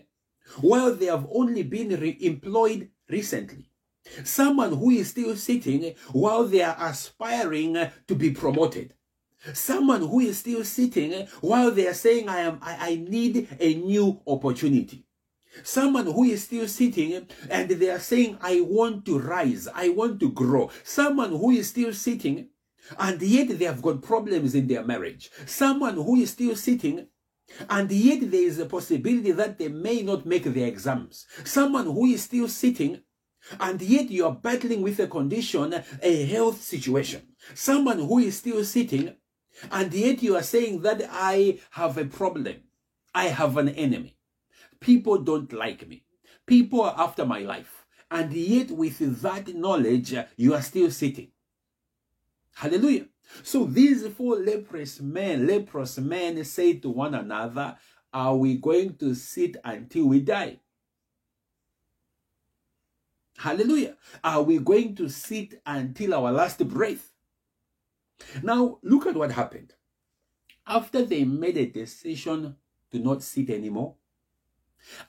while 0.62 0.94
they 0.96 1.06
have 1.06 1.28
only 1.32 1.64
been 1.64 1.90
re- 2.00 2.18
employed 2.22 2.90
recently. 3.10 3.70
Someone 4.24 4.74
who 4.74 4.90
is 4.90 5.10
still 5.10 5.36
sitting 5.36 5.94
while 6.12 6.46
they 6.46 6.62
are 6.62 6.78
aspiring 6.80 7.78
to 8.08 8.16
be 8.16 8.32
promoted. 8.32 8.94
Someone 9.54 10.02
who 10.02 10.22
is 10.22 10.40
still 10.40 10.64
sitting 10.64 11.28
while 11.42 11.72
they 11.72 11.88
are 11.88 11.94
saying, 11.94 12.28
I 12.28 12.40
am 12.40 12.60
I, 12.62 12.92
I 12.92 12.96
need 12.96 13.48
a 13.60 13.76
new 13.76 14.20
opportunity. 14.26 15.07
Someone 15.64 16.06
who 16.06 16.24
is 16.24 16.44
still 16.44 16.68
sitting 16.68 17.28
and 17.50 17.70
they 17.70 17.90
are 17.90 18.00
saying, 18.00 18.38
I 18.42 18.62
want 18.62 19.06
to 19.06 19.20
rise, 19.20 19.68
I 19.74 19.90
want 19.90 20.20
to 20.22 20.32
grow. 20.32 20.70
Someone 20.84 21.32
who 21.32 21.52
is 21.52 21.70
still 21.70 21.94
sitting 21.94 22.50
and 22.98 23.22
yet 23.22 23.58
they 23.58 23.66
have 23.66 23.82
got 23.82 24.02
problems 24.02 24.56
in 24.56 24.68
their 24.68 24.84
marriage. 24.84 25.30
Someone 25.46 25.96
who 25.96 26.16
is 26.16 26.32
still 26.32 26.56
sitting 26.56 27.08
and 27.70 27.92
yet 27.92 28.30
there 28.30 28.44
is 28.44 28.60
a 28.60 28.66
possibility 28.66 29.32
that 29.32 29.58
they 29.58 29.68
may 29.70 30.02
not 30.02 30.26
make 30.26 30.44
the 30.44 30.64
exams. 30.64 31.26
Someone 31.44 31.86
who 31.86 32.06
is 32.06 32.24
still 32.24 32.48
sitting 32.48 33.02
and 33.60 33.82
yet 33.82 34.10
you 34.10 34.26
are 34.26 34.36
battling 34.36 34.82
with 34.82 35.00
a 35.00 35.08
condition, 35.08 35.74
a 36.02 36.26
health 36.26 36.62
situation. 36.62 37.22
Someone 37.54 38.00
who 38.00 38.20
is 38.20 38.38
still 38.38 38.64
sitting 38.64 39.16
and 39.72 39.94
yet 39.94 40.22
you 40.22 40.36
are 40.36 40.44
saying 40.44 40.82
that 40.82 41.08
I 41.10 41.60
have 41.72 41.98
a 41.98 42.06
problem. 42.06 42.58
I 43.16 43.26
have 43.26 43.58
an 43.58 43.70
enemy. 43.70 44.17
People 44.80 45.18
don't 45.20 45.52
like 45.54 45.88
me. 45.88 46.04
People 46.46 46.82
are 46.82 46.96
after 46.98 47.26
my 47.26 47.40
life. 47.40 47.86
And 48.10 48.32
yet, 48.34 48.72
with 48.72 49.00
that 49.22 49.54
knowledge, 49.54 50.16
you 50.38 50.54
are 50.54 50.62
still 50.62 50.90
sitting. 50.92 51.30
Hallelujah. 52.56 53.08
So 53.44 53.66
these 53.66 54.08
four 54.08 54.38
leprous 54.38 55.02
men, 55.02 55.46
leprous 55.46 55.98
men 55.98 56.44
say 56.46 56.74
to 56.80 56.90
one 56.90 57.14
another, 57.14 57.78
Are 58.14 58.36
we 58.36 58.56
going 58.56 58.96
to 58.96 59.14
sit 59.14 59.58
until 59.64 60.06
we 60.06 60.22
die? 60.22 60.60
Hallelujah. 63.38 63.98
Are 64.24 64.42
we 64.42 64.58
going 64.58 64.96
to 64.96 65.10
sit 65.10 65.62
until 65.66 66.16
our 66.16 66.32
last 66.32 66.66
breath? 66.68 67.12
Now, 68.42 68.80
look 68.82 69.06
at 69.06 69.16
what 69.16 69.32
happened. 69.32 69.76
After 70.66 71.06
they 71.06 71.24
made 71.24 71.58
a 71.58 71.68
decision 71.68 72.56
to 72.92 73.00
not 73.00 73.22
sit 73.22 73.52
anymore, 73.52 73.96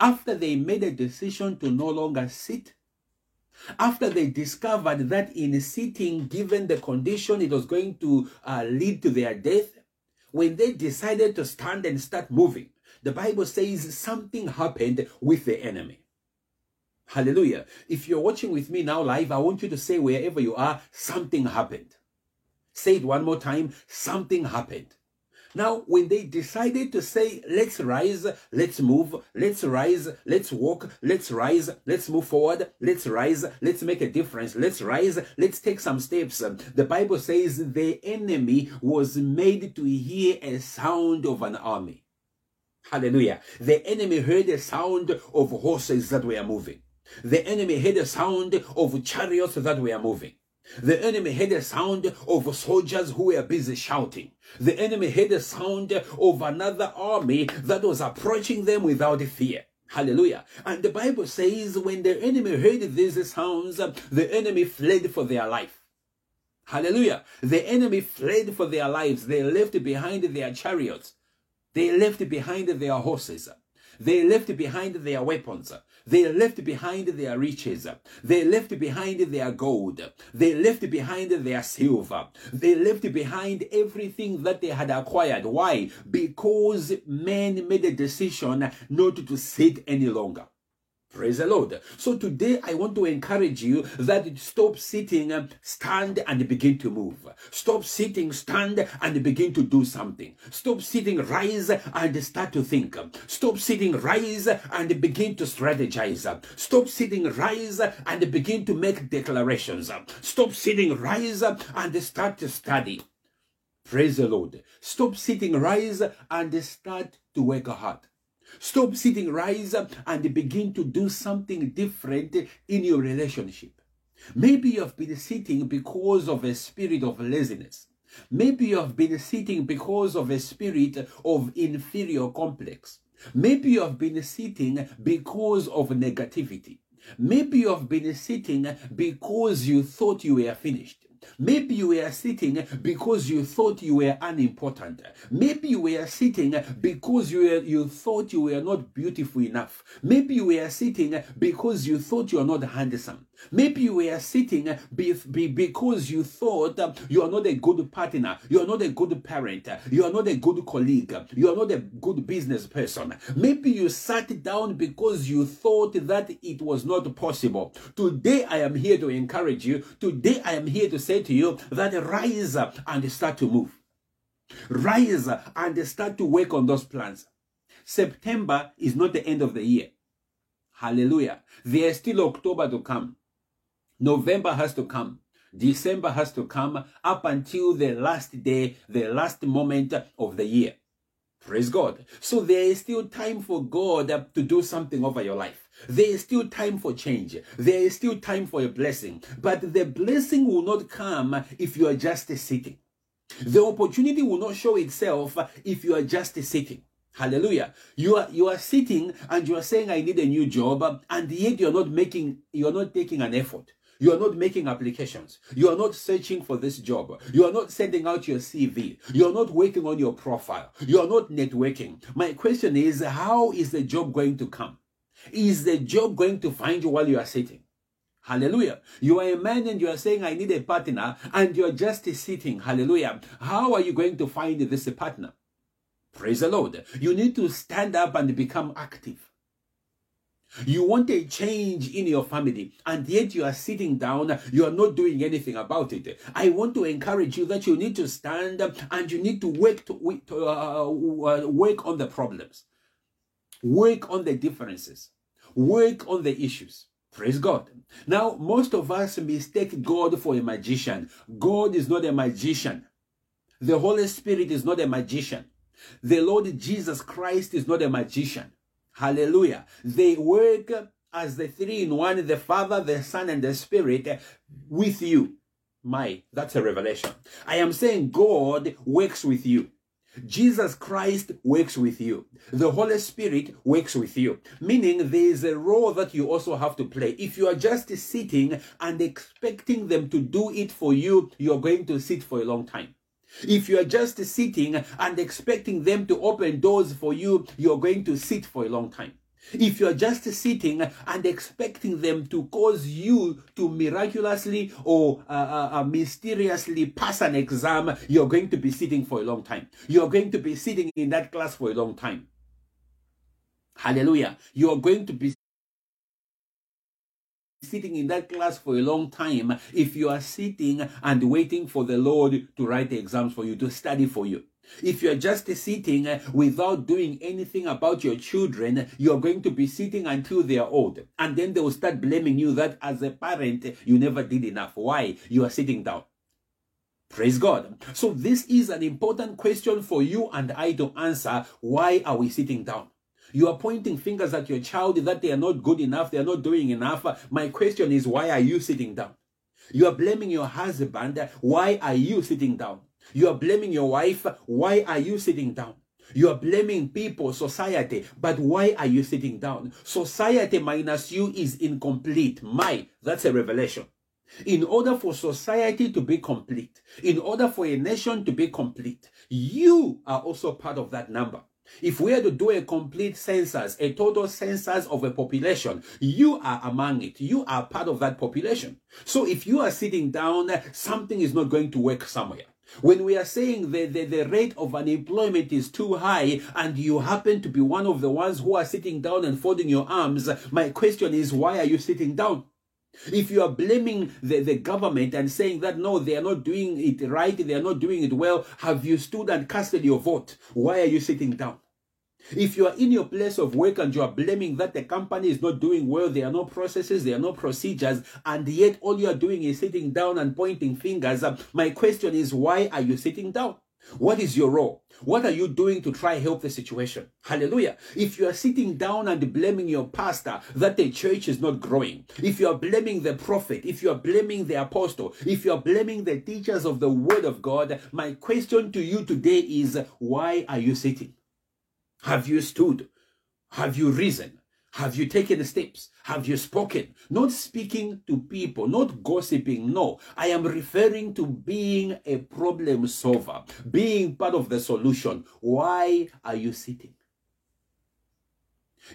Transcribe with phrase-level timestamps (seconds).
[0.00, 2.74] after they made a decision to no longer sit,
[3.78, 9.02] after they discovered that in sitting, given the condition, it was going to uh, lead
[9.02, 9.78] to their death,
[10.30, 12.70] when they decided to stand and start moving,
[13.02, 16.00] the Bible says something happened with the enemy.
[17.06, 17.64] Hallelujah.
[17.88, 20.80] If you're watching with me now live, I want you to say wherever you are,
[20.90, 21.96] something happened.
[22.74, 24.94] Say it one more time, something happened.
[25.58, 31.32] Now, when they decided to say, let's rise, let's move, let's rise, let's walk, let's
[31.32, 35.98] rise, let's move forward, let's rise, let's make a difference, let's rise, let's take some
[35.98, 36.38] steps.
[36.38, 42.04] The Bible says the enemy was made to hear a sound of an army.
[42.88, 43.40] Hallelujah.
[43.58, 46.82] The enemy heard a sound of horses that were moving.
[47.24, 50.34] The enemy heard a sound of chariots that were moving.
[50.82, 54.32] The enemy heard a sound of soldiers who were busy shouting.
[54.60, 59.64] The enemy heard a sound of another army that was approaching them without fear.
[59.88, 60.44] Hallelujah.
[60.66, 65.46] And the Bible says when the enemy heard these sounds, the enemy fled for their
[65.48, 65.82] life.
[66.66, 67.24] Hallelujah.
[67.42, 69.26] The enemy fled for their lives.
[69.26, 71.14] They left behind their chariots.
[71.72, 73.48] They left behind their horses.
[73.98, 75.72] They left behind their weapons.
[76.08, 77.86] They left behind their riches.
[78.24, 80.00] They left behind their gold.
[80.32, 82.28] They left behind their silver.
[82.50, 85.44] They left behind everything that they had acquired.
[85.44, 85.90] Why?
[86.10, 90.46] Because men made a decision not to sit any longer.
[91.12, 91.80] Praise the Lord.
[91.96, 96.90] So today I want to encourage you that stop sitting, um, stand and begin to
[96.90, 97.26] move.
[97.50, 100.36] Stop sitting, stand and begin to do something.
[100.50, 102.96] Stop sitting, rise and start to think.
[103.26, 106.44] Stop sitting, rise and begin to strategize.
[106.56, 109.90] Stop sitting, rise and begin to make declarations.
[110.20, 113.02] Stop sitting, rise and start to study.
[113.84, 114.62] Praise the Lord.
[114.80, 118.00] Stop sitting, rise and start to work hard.
[118.58, 122.34] Stop sitting, rise up and begin to do something different
[122.66, 123.80] in your relationship.
[124.34, 127.86] Maybe you have been sitting because of a spirit of laziness.
[128.30, 133.00] Maybe you have been sitting because of a spirit of inferior complex.
[133.34, 136.78] Maybe you have been sitting because of negativity.
[137.16, 140.97] Maybe you have been sitting because you thought you were finished.
[141.38, 145.02] Maybe you were sitting because you thought you were unimportant.
[145.30, 149.84] Maybe you were sitting because you, were, you thought you were not beautiful enough.
[150.02, 153.27] Maybe you were sitting because you thought you are not handsome.
[153.50, 158.38] Maybe you were sitting be, be, because you thought you are not a good partner,
[158.48, 161.70] you are not a good parent, you are not a good colleague, you are not
[161.70, 163.16] a good business person.
[163.36, 167.74] Maybe you sat down because you thought that it was not possible.
[167.96, 169.84] Today I am here to encourage you.
[170.00, 173.72] Today I am here to say to you that rise and start to move.
[174.68, 177.26] Rise and start to work on those plans.
[177.84, 179.88] September is not the end of the year.
[180.72, 181.40] Hallelujah.
[181.64, 183.16] There is still October to come.
[184.00, 185.20] November has to come.
[185.56, 190.74] December has to come up until the last day, the last moment of the year.
[191.40, 192.04] Praise God.
[192.20, 195.68] So there is still time for God to do something over your life.
[195.88, 197.38] There is still time for change.
[197.56, 199.22] There is still time for a blessing.
[199.40, 202.78] But the blessing will not come if you are just sitting.
[203.40, 206.82] The opportunity will not show itself if you are just sitting.
[207.14, 207.74] Hallelujah.
[207.96, 211.30] You are you are sitting and you are saying I need a new job and
[211.30, 213.72] yet you're not making you're not taking an effort.
[213.98, 215.40] You are not making applications.
[215.54, 217.20] You are not searching for this job.
[217.32, 218.98] You are not sending out your CV.
[219.12, 220.72] You are not working on your profile.
[220.80, 222.00] You are not networking.
[222.14, 224.78] My question is, how is the job going to come?
[225.32, 227.60] Is the job going to find you while you are sitting?
[228.20, 228.80] Hallelujah.
[229.00, 231.72] You are a man and you are saying, I need a partner, and you are
[231.72, 232.60] just sitting.
[232.60, 233.20] Hallelujah.
[233.40, 235.32] How are you going to find this partner?
[236.12, 236.84] Praise the Lord.
[237.00, 239.27] You need to stand up and become active.
[240.64, 244.70] You want a change in your family, and yet you are sitting down, you are
[244.70, 246.20] not doing anything about it.
[246.34, 249.84] I want to encourage you that you need to stand and you need to work
[249.86, 252.64] to, uh, uh, work on the problems,
[253.62, 255.10] work on the differences,
[255.54, 256.86] work on the issues.
[257.12, 257.70] Praise God.
[258.06, 261.10] Now, most of us mistake God for a magician.
[261.38, 262.86] God is not a magician.
[263.60, 265.46] The Holy Spirit is not a magician.
[266.02, 268.52] The Lord Jesus Christ is not a magician.
[268.98, 269.64] Hallelujah.
[269.84, 270.72] They work
[271.12, 274.18] as the three in one, the Father, the Son, and the Spirit eh,
[274.68, 275.34] with you.
[275.84, 277.10] My, that's a revelation.
[277.46, 279.70] I am saying God works with you.
[280.26, 282.26] Jesus Christ works with you.
[282.52, 284.40] The Holy Spirit works with you.
[284.60, 287.10] Meaning there is a role that you also have to play.
[287.20, 291.86] If you are just sitting and expecting them to do it for you, you're going
[291.86, 292.96] to sit for a long time.
[293.42, 298.04] If you are just sitting and expecting them to open doors for you, you're going
[298.04, 299.12] to sit for a long time.
[299.52, 305.68] If you're just sitting and expecting them to cause you to miraculously or uh, uh,
[305.72, 309.68] uh, mysteriously pass an exam, you're going to be sitting for a long time.
[309.86, 312.28] You're going to be sitting in that class for a long time.
[313.76, 314.36] Hallelujah.
[314.52, 315.34] You're going to be
[317.62, 321.84] sitting in that class for a long time if you are sitting and waiting for
[321.84, 324.44] the Lord to write the exams for you, to study for you.
[324.82, 330.06] If you're just sitting without doing anything about your children, you're going to be sitting
[330.06, 331.00] until they are old.
[331.18, 334.72] And then they will start blaming you that as a parent, you never did enough.
[334.74, 335.16] Why?
[335.28, 336.04] You are sitting down.
[337.08, 337.82] Praise God.
[337.94, 341.46] So this is an important question for you and I to answer.
[341.60, 342.88] Why are we sitting down?
[343.32, 346.24] You are pointing fingers at your child that they are not good enough, they are
[346.24, 347.30] not doing enough.
[347.30, 349.14] My question is, why are you sitting down?
[349.72, 351.28] You are blaming your husband.
[351.40, 352.80] Why are you sitting down?
[353.12, 354.26] You are blaming your wife.
[354.46, 355.74] Why are you sitting down?
[356.14, 359.72] You are blaming people, society, but why are you sitting down?
[359.84, 362.42] Society minus you is incomplete.
[362.42, 363.84] My, that's a revelation.
[364.46, 369.10] In order for society to be complete, in order for a nation to be complete,
[369.28, 371.40] you are also part of that number.
[371.82, 376.40] If we are to do a complete census, a total census of a population, you
[376.40, 377.20] are among it.
[377.20, 378.80] You are part of that population.
[379.04, 382.46] So if you are sitting down, something is not going to work somewhere.
[382.82, 386.98] When we are saying that the, the rate of unemployment is too high and you
[386.98, 390.28] happen to be one of the ones who are sitting down and folding your arms,
[390.50, 392.44] my question is, why are you sitting down?
[393.06, 396.78] If you are blaming the, the government and saying that no, they are not doing
[396.78, 400.36] it right, they are not doing it well, have you stood and casted your vote?
[400.54, 401.58] Why are you sitting down?
[402.32, 405.30] If you are in your place of work and you are blaming that the company
[405.30, 409.00] is not doing well, there are no processes, there are no procedures, and yet all
[409.00, 412.82] you are doing is sitting down and pointing fingers, uh, my question is, why are
[412.82, 413.56] you sitting down?
[413.96, 414.82] What is your role?
[415.02, 417.08] What are you doing to try help the situation?
[417.22, 417.76] Hallelujah.
[417.94, 422.04] If you are sitting down and blaming your pastor that the church is not growing,
[422.22, 425.60] if you are blaming the prophet, if you are blaming the apostle, if you are
[425.60, 430.44] blaming the teachers of the word of God, my question to you today is why
[430.48, 431.14] are you sitting?
[432.02, 432.88] Have you stood?
[433.52, 434.37] Have you risen?
[434.72, 435.90] Have you taken the steps?
[436.04, 436.94] Have you spoken?
[437.10, 439.72] Not speaking to people, not gossiping.
[439.72, 445.24] No, I am referring to being a problem solver, being part of the solution.
[445.40, 446.94] Why are you sitting?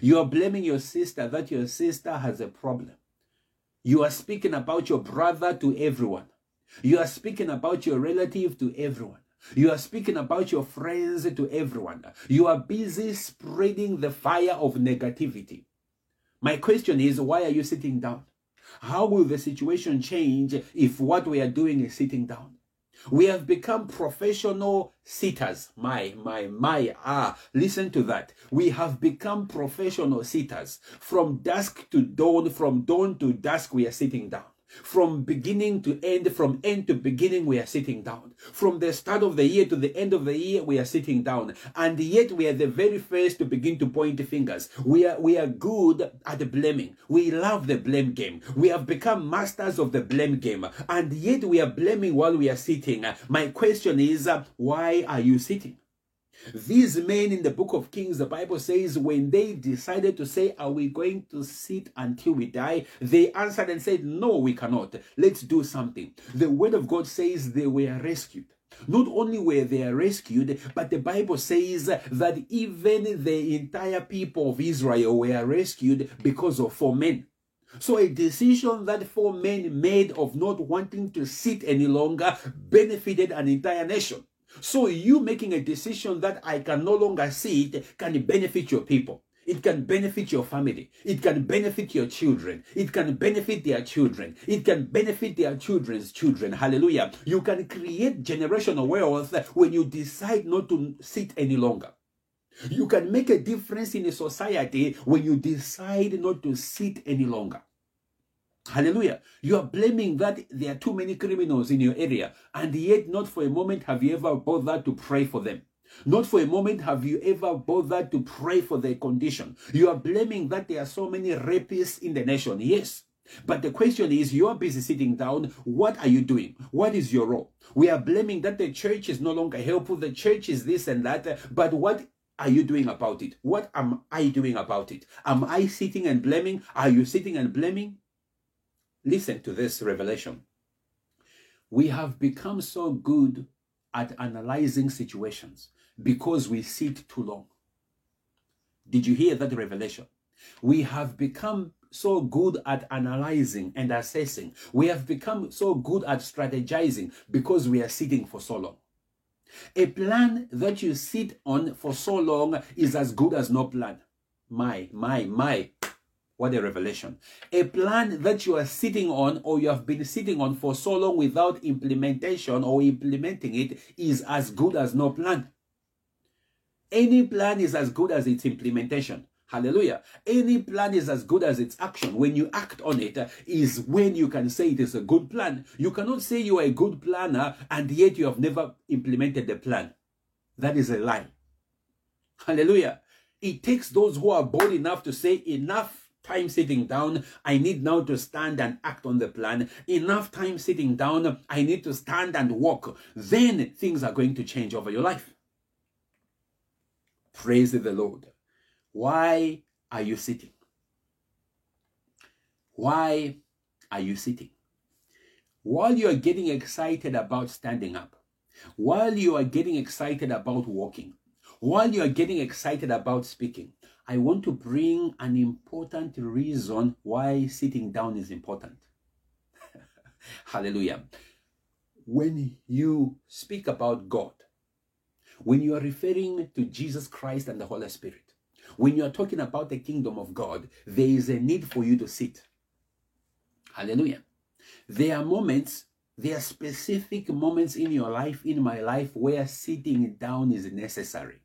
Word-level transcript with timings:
You 0.00 0.18
are 0.18 0.26
blaming 0.26 0.64
your 0.64 0.78
sister 0.78 1.28
that 1.28 1.50
your 1.50 1.66
sister 1.66 2.12
has 2.12 2.40
a 2.40 2.48
problem. 2.48 2.96
You 3.82 4.02
are 4.04 4.10
speaking 4.10 4.54
about 4.54 4.88
your 4.88 5.00
brother 5.00 5.54
to 5.54 5.76
everyone. 5.76 6.28
You 6.82 6.98
are 6.98 7.06
speaking 7.06 7.50
about 7.50 7.84
your 7.86 7.98
relative 7.98 8.58
to 8.58 8.74
everyone. 8.76 9.23
You 9.54 9.70
are 9.70 9.78
speaking 9.78 10.16
about 10.16 10.52
your 10.52 10.64
friends 10.64 11.30
to 11.30 11.50
everyone. 11.50 12.04
You 12.28 12.46
are 12.46 12.58
busy 12.58 13.12
spreading 13.14 14.00
the 14.00 14.10
fire 14.10 14.52
of 14.52 14.74
negativity. 14.74 15.64
My 16.40 16.56
question 16.56 17.00
is, 17.00 17.20
why 17.20 17.44
are 17.44 17.50
you 17.50 17.62
sitting 17.62 18.00
down? 18.00 18.24
How 18.80 19.06
will 19.06 19.24
the 19.24 19.38
situation 19.38 20.00
change 20.00 20.54
if 20.74 20.98
what 21.00 21.26
we 21.26 21.40
are 21.40 21.50
doing 21.50 21.80
is 21.80 21.94
sitting 21.94 22.26
down? 22.26 22.56
We 23.10 23.26
have 23.26 23.46
become 23.46 23.88
professional 23.88 24.94
sitters. 25.04 25.68
My, 25.76 26.14
my, 26.16 26.46
my, 26.46 26.94
ah, 27.04 27.38
listen 27.52 27.90
to 27.90 28.02
that. 28.04 28.32
We 28.50 28.70
have 28.70 29.00
become 29.00 29.46
professional 29.46 30.24
sitters. 30.24 30.80
From 31.00 31.38
dusk 31.42 31.90
to 31.90 32.00
dawn, 32.02 32.48
from 32.50 32.82
dawn 32.82 33.18
to 33.18 33.32
dusk, 33.32 33.74
we 33.74 33.86
are 33.86 33.92
sitting 33.92 34.30
down. 34.30 34.53
From 34.82 35.22
beginning 35.22 35.82
to 35.82 35.98
end, 36.02 36.34
from 36.34 36.60
end 36.64 36.86
to 36.88 36.94
beginning, 36.94 37.46
we 37.46 37.58
are 37.58 37.66
sitting 37.66 38.02
down. 38.02 38.34
From 38.36 38.78
the 38.78 38.92
start 38.92 39.22
of 39.22 39.36
the 39.36 39.44
year 39.44 39.66
to 39.66 39.76
the 39.76 39.96
end 39.96 40.12
of 40.12 40.24
the 40.24 40.36
year, 40.36 40.62
we 40.62 40.78
are 40.78 40.84
sitting 40.84 41.22
down. 41.22 41.54
And 41.76 41.98
yet 42.00 42.32
we 42.32 42.46
are 42.46 42.52
the 42.52 42.66
very 42.66 42.98
first 42.98 43.38
to 43.38 43.44
begin 43.44 43.78
to 43.78 43.86
point 43.86 44.20
fingers. 44.28 44.68
We 44.84 45.06
are, 45.06 45.18
we 45.20 45.38
are 45.38 45.46
good 45.46 46.10
at 46.26 46.50
blaming. 46.50 46.96
We 47.08 47.30
love 47.30 47.66
the 47.66 47.78
blame 47.78 48.12
game. 48.12 48.40
We 48.56 48.68
have 48.68 48.86
become 48.86 49.28
masters 49.28 49.78
of 49.78 49.92
the 49.92 50.00
blame 50.02 50.38
game. 50.38 50.66
And 50.88 51.12
yet 51.12 51.44
we 51.44 51.60
are 51.60 51.66
blaming 51.66 52.14
while 52.14 52.36
we 52.36 52.50
are 52.50 52.56
sitting. 52.56 53.04
My 53.28 53.48
question 53.48 54.00
is, 54.00 54.26
uh, 54.26 54.44
why 54.56 55.04
are 55.06 55.20
you 55.20 55.38
sitting? 55.38 55.76
These 56.52 56.96
men 56.98 57.32
in 57.32 57.42
the 57.42 57.50
book 57.50 57.72
of 57.72 57.90
Kings, 57.90 58.18
the 58.18 58.26
Bible 58.26 58.58
says, 58.58 58.98
when 58.98 59.30
they 59.30 59.54
decided 59.54 60.16
to 60.16 60.26
say, 60.26 60.54
Are 60.58 60.70
we 60.70 60.88
going 60.88 61.26
to 61.30 61.42
sit 61.42 61.90
until 61.96 62.34
we 62.34 62.46
die? 62.46 62.86
They 63.00 63.32
answered 63.32 63.70
and 63.70 63.82
said, 63.82 64.04
No, 64.04 64.38
we 64.38 64.54
cannot. 64.54 64.94
Let's 65.16 65.42
do 65.42 65.64
something. 65.64 66.12
The 66.34 66.50
word 66.50 66.74
of 66.74 66.88
God 66.88 67.06
says 67.06 67.52
they 67.52 67.66
were 67.66 67.98
rescued. 68.02 68.46
Not 68.88 69.06
only 69.08 69.38
were 69.38 69.64
they 69.64 69.84
rescued, 69.92 70.60
but 70.74 70.90
the 70.90 70.98
Bible 70.98 71.38
says 71.38 71.86
that 71.86 72.44
even 72.48 73.24
the 73.24 73.56
entire 73.56 74.00
people 74.00 74.50
of 74.50 74.60
Israel 74.60 75.18
were 75.18 75.44
rescued 75.44 76.10
because 76.22 76.60
of 76.60 76.72
four 76.72 76.94
men. 76.94 77.26
So 77.78 77.98
a 77.98 78.08
decision 78.08 78.84
that 78.86 79.06
four 79.06 79.32
men 79.32 79.80
made 79.80 80.12
of 80.12 80.36
not 80.36 80.60
wanting 80.60 81.10
to 81.12 81.26
sit 81.26 81.64
any 81.64 81.86
longer 81.86 82.36
benefited 82.54 83.32
an 83.32 83.48
entire 83.48 83.84
nation. 83.84 84.24
So 84.60 84.88
you 84.88 85.20
making 85.20 85.52
a 85.52 85.60
decision 85.60 86.20
that 86.20 86.40
I 86.44 86.60
can 86.60 86.84
no 86.84 86.94
longer 86.94 87.30
see 87.30 87.64
it 87.64 87.98
can 87.98 88.22
benefit 88.22 88.70
your 88.70 88.82
people. 88.82 89.22
It 89.46 89.62
can 89.62 89.84
benefit 89.84 90.32
your 90.32 90.44
family. 90.44 90.90
It 91.04 91.20
can 91.20 91.42
benefit 91.42 91.94
your 91.94 92.06
children. 92.06 92.64
It 92.74 92.92
can 92.92 93.14
benefit 93.14 93.64
their 93.64 93.82
children. 93.82 94.36
It 94.46 94.64
can 94.64 94.86
benefit 94.86 95.36
their 95.36 95.56
children's 95.56 96.12
children. 96.12 96.52
Hallelujah. 96.52 97.12
You 97.26 97.42
can 97.42 97.68
create 97.68 98.22
generational 98.22 98.86
wealth 98.86 99.34
when 99.54 99.72
you 99.72 99.84
decide 99.84 100.46
not 100.46 100.68
to 100.70 100.94
sit 101.00 101.32
any 101.36 101.56
longer. 101.56 101.92
You 102.70 102.86
can 102.86 103.10
make 103.10 103.30
a 103.30 103.38
difference 103.38 103.94
in 103.94 104.06
a 104.06 104.12
society 104.12 104.96
when 105.04 105.22
you 105.24 105.36
decide 105.36 106.18
not 106.20 106.42
to 106.44 106.54
sit 106.54 107.02
any 107.04 107.24
longer. 107.26 107.60
Hallelujah. 108.70 109.20
You 109.42 109.56
are 109.58 109.62
blaming 109.62 110.16
that 110.16 110.40
there 110.50 110.72
are 110.72 110.78
too 110.78 110.94
many 110.94 111.16
criminals 111.16 111.70
in 111.70 111.80
your 111.80 111.94
area, 111.96 112.32
and 112.54 112.74
yet 112.74 113.08
not 113.08 113.28
for 113.28 113.42
a 113.42 113.50
moment 113.50 113.84
have 113.84 114.02
you 114.02 114.14
ever 114.14 114.34
bothered 114.34 114.84
to 114.86 114.94
pray 114.94 115.24
for 115.24 115.42
them. 115.42 115.62
Not 116.06 116.26
for 116.26 116.40
a 116.40 116.46
moment 116.46 116.80
have 116.80 117.04
you 117.04 117.20
ever 117.22 117.54
bothered 117.54 118.10
to 118.12 118.22
pray 118.22 118.60
for 118.60 118.78
their 118.78 118.94
condition. 118.96 119.56
You 119.72 119.90
are 119.90 119.96
blaming 119.96 120.48
that 120.48 120.66
there 120.66 120.82
are 120.82 120.86
so 120.86 121.08
many 121.08 121.30
rapists 121.30 122.02
in 122.02 122.14
the 122.14 122.24
nation. 122.24 122.58
Yes. 122.60 123.04
But 123.46 123.62
the 123.62 123.70
question 123.70 124.10
is, 124.12 124.34
you 124.34 124.48
are 124.48 124.54
busy 124.54 124.80
sitting 124.80 125.16
down. 125.16 125.44
What 125.64 125.98
are 125.98 126.08
you 126.08 126.22
doing? 126.22 126.56
What 126.72 126.94
is 126.94 127.12
your 127.12 127.26
role? 127.26 127.52
We 127.74 127.90
are 127.90 127.98
blaming 127.98 128.40
that 128.42 128.58
the 128.58 128.72
church 128.72 129.08
is 129.08 129.20
no 129.20 129.32
longer 129.32 129.58
helpful. 129.62 129.96
The 129.96 130.12
church 130.12 130.48
is 130.48 130.64
this 130.64 130.88
and 130.88 131.04
that. 131.06 131.54
But 131.54 131.72
what 131.72 132.06
are 132.38 132.48
you 132.48 132.64
doing 132.64 132.88
about 132.88 133.22
it? 133.22 133.36
What 133.42 133.70
am 133.74 134.02
I 134.10 134.28
doing 134.28 134.56
about 134.56 134.90
it? 134.90 135.06
Am 135.24 135.44
I 135.44 135.66
sitting 135.68 136.06
and 136.06 136.22
blaming? 136.22 136.62
Are 136.74 136.88
you 136.88 137.04
sitting 137.04 137.36
and 137.36 137.52
blaming? 137.52 137.98
Listen 139.04 139.40
to 139.42 139.52
this 139.52 139.82
revelation. 139.82 140.42
We 141.70 141.88
have 141.88 142.18
become 142.18 142.60
so 142.60 142.92
good 142.92 143.46
at 143.92 144.14
analyzing 144.18 144.90
situations 144.90 145.68
because 146.02 146.48
we 146.48 146.62
sit 146.62 147.08
too 147.08 147.22
long. 147.22 147.46
Did 148.88 149.06
you 149.06 149.14
hear 149.14 149.34
that 149.36 149.52
revelation? 149.52 150.06
We 150.62 150.82
have 150.82 151.16
become 151.16 151.72
so 151.90 152.20
good 152.20 152.58
at 152.66 152.86
analyzing 152.90 153.72
and 153.76 153.92
assessing. 153.92 154.54
We 154.72 154.88
have 154.88 155.06
become 155.06 155.50
so 155.50 155.74
good 155.74 156.04
at 156.04 156.18
strategizing 156.18 157.12
because 157.30 157.68
we 157.68 157.82
are 157.82 157.88
sitting 157.88 158.26
for 158.26 158.40
so 158.40 158.56
long. 158.56 158.76
A 159.76 159.86
plan 159.86 160.48
that 160.50 160.82
you 160.82 160.94
sit 160.94 161.40
on 161.46 161.74
for 161.74 161.94
so 161.94 162.16
long 162.16 162.60
is 162.76 162.96
as 162.96 163.12
good 163.12 163.32
as 163.34 163.50
no 163.50 163.64
plan. 163.66 163.98
My, 164.50 164.88
my, 164.92 165.24
my. 165.24 165.70
What 166.44 166.52
a 166.54 166.60
revelation. 166.60 167.16
A 167.52 167.64
plan 167.64 168.20
that 168.20 168.44
you 168.44 168.58
are 168.58 168.66
sitting 168.66 169.10
on 169.10 169.40
or 169.44 169.58
you 169.58 169.70
have 169.70 169.86
been 169.86 170.04
sitting 170.04 170.42
on 170.42 170.54
for 170.56 170.74
so 170.74 170.92
long 170.92 171.16
without 171.16 171.64
implementation 171.64 172.62
or 172.62 172.82
implementing 172.82 173.54
it 173.54 173.78
is 173.96 174.20
as 174.28 174.50
good 174.50 174.76
as 174.76 174.94
no 174.94 175.08
plan. 175.08 175.48
Any 176.92 177.26
plan 177.26 177.60
is 177.60 177.74
as 177.74 177.88
good 177.88 178.10
as 178.10 178.26
its 178.26 178.44
implementation. 178.44 179.26
Hallelujah. 179.46 180.02
Any 180.26 180.58
plan 180.58 180.92
is 180.92 181.08
as 181.08 181.22
good 181.22 181.42
as 181.44 181.58
its 181.60 181.78
action. 181.80 182.14
When 182.14 182.36
you 182.36 182.50
act 182.52 182.82
on 182.82 183.00
it, 183.00 183.16
is 183.46 183.80
when 183.80 184.14
you 184.14 184.28
can 184.28 184.50
say 184.50 184.68
it 184.68 184.80
is 184.80 184.94
a 184.94 185.00
good 185.00 185.30
plan. 185.30 185.64
You 185.78 185.92
cannot 185.92 186.20
say 186.20 186.40
you 186.40 186.58
are 186.58 186.64
a 186.64 186.70
good 186.70 187.00
planner 187.00 187.56
and 187.70 187.90
yet 187.90 188.18
you 188.18 188.26
have 188.26 188.38
never 188.38 188.74
implemented 188.90 189.46
the 189.46 189.56
plan. 189.56 189.94
That 190.58 190.76
is 190.76 190.90
a 190.90 190.98
lie. 190.98 191.28
Hallelujah. 192.44 193.00
It 193.40 193.62
takes 193.62 193.88
those 193.88 194.18
who 194.18 194.28
are 194.28 194.42
bold 194.42 194.74
enough 194.74 195.02
to 195.04 195.12
say, 195.14 195.42
enough 195.46 196.03
time 196.24 196.48
sitting 196.48 196.86
down. 196.86 197.24
I 197.44 197.58
need 197.58 197.84
now 197.84 198.00
to 198.02 198.18
stand 198.18 198.60
and 198.60 198.78
act 198.82 199.06
on 199.06 199.18
the 199.18 199.28
plan. 199.28 199.70
Enough 199.86 200.32
time 200.32 200.58
sitting 200.58 200.96
down. 200.96 201.38
I 201.48 201.62
need 201.62 201.84
to 201.84 201.94
stand 201.94 202.34
and 202.34 202.50
walk. 202.52 202.98
Then 203.14 203.70
things 203.70 204.02
are 204.02 204.12
going 204.12 204.34
to 204.34 204.44
change 204.44 204.74
over 204.74 204.90
your 204.90 205.02
life. 205.02 205.34
Praise 207.32 207.72
the 207.72 207.92
Lord. 207.92 208.26
Why 208.92 209.62
are 209.92 210.02
you 210.02 210.16
sitting? 210.16 210.50
Why 212.72 213.36
are 213.90 214.00
you 214.00 214.16
sitting? 214.16 214.50
While 215.62 215.96
you 215.96 216.08
are 216.08 216.14
getting 216.14 216.48
excited 216.48 217.14
about 217.14 217.50
standing 217.50 217.96
up, 217.96 218.16
while 218.76 219.16
you 219.16 219.36
are 219.36 219.44
getting 219.44 219.76
excited 219.76 220.30
about 220.30 220.66
walking, 220.66 221.14
while 221.60 221.92
you 221.92 222.02
are 222.02 222.08
getting 222.08 222.38
excited 222.38 222.90
about 222.90 223.24
speaking, 223.24 223.72
I 224.06 224.18
want 224.18 224.44
to 224.44 224.52
bring 224.52 225.14
an 225.20 225.36
important 225.36 226.14
reason 226.18 226.96
why 227.02 227.46
sitting 227.46 227.92
down 227.92 228.16
is 228.16 228.30
important. 228.30 228.76
Hallelujah. 230.46 231.04
when 232.06 232.56
you 232.66 233.16
speak 233.26 233.68
about 233.68 234.08
God, 234.08 234.32
when 235.40 235.62
you 235.62 235.74
are 235.74 235.80
referring 235.80 236.50
to 236.54 236.64
Jesus 236.66 237.06
Christ 237.08 237.48
and 237.48 237.60
the 237.60 237.66
Holy 237.66 237.88
Spirit, 237.88 238.34
when 238.76 238.96
you 238.96 239.04
are 239.04 239.10
talking 239.10 239.40
about 239.40 239.68
the 239.68 239.78
kingdom 239.78 240.18
of 240.18 240.34
God, 240.34 240.68
there 240.86 241.06
is 241.06 241.28
a 241.28 241.34
need 241.38 241.70
for 241.70 241.84
you 241.84 241.96
to 241.98 242.08
sit. 242.08 242.42
Hallelujah. 243.74 244.22
There 244.88 245.16
are 245.16 245.24
moments, 245.24 245.86
there 246.16 246.36
are 246.36 246.40
specific 246.40 247.28
moments 247.30 247.76
in 247.76 247.92
your 247.92 248.10
life, 248.10 248.44
in 248.44 248.62
my 248.62 248.80
life, 248.80 249.10
where 249.14 249.46
sitting 249.46 250.14
down 250.16 250.52
is 250.52 250.70
necessary. 250.72 251.40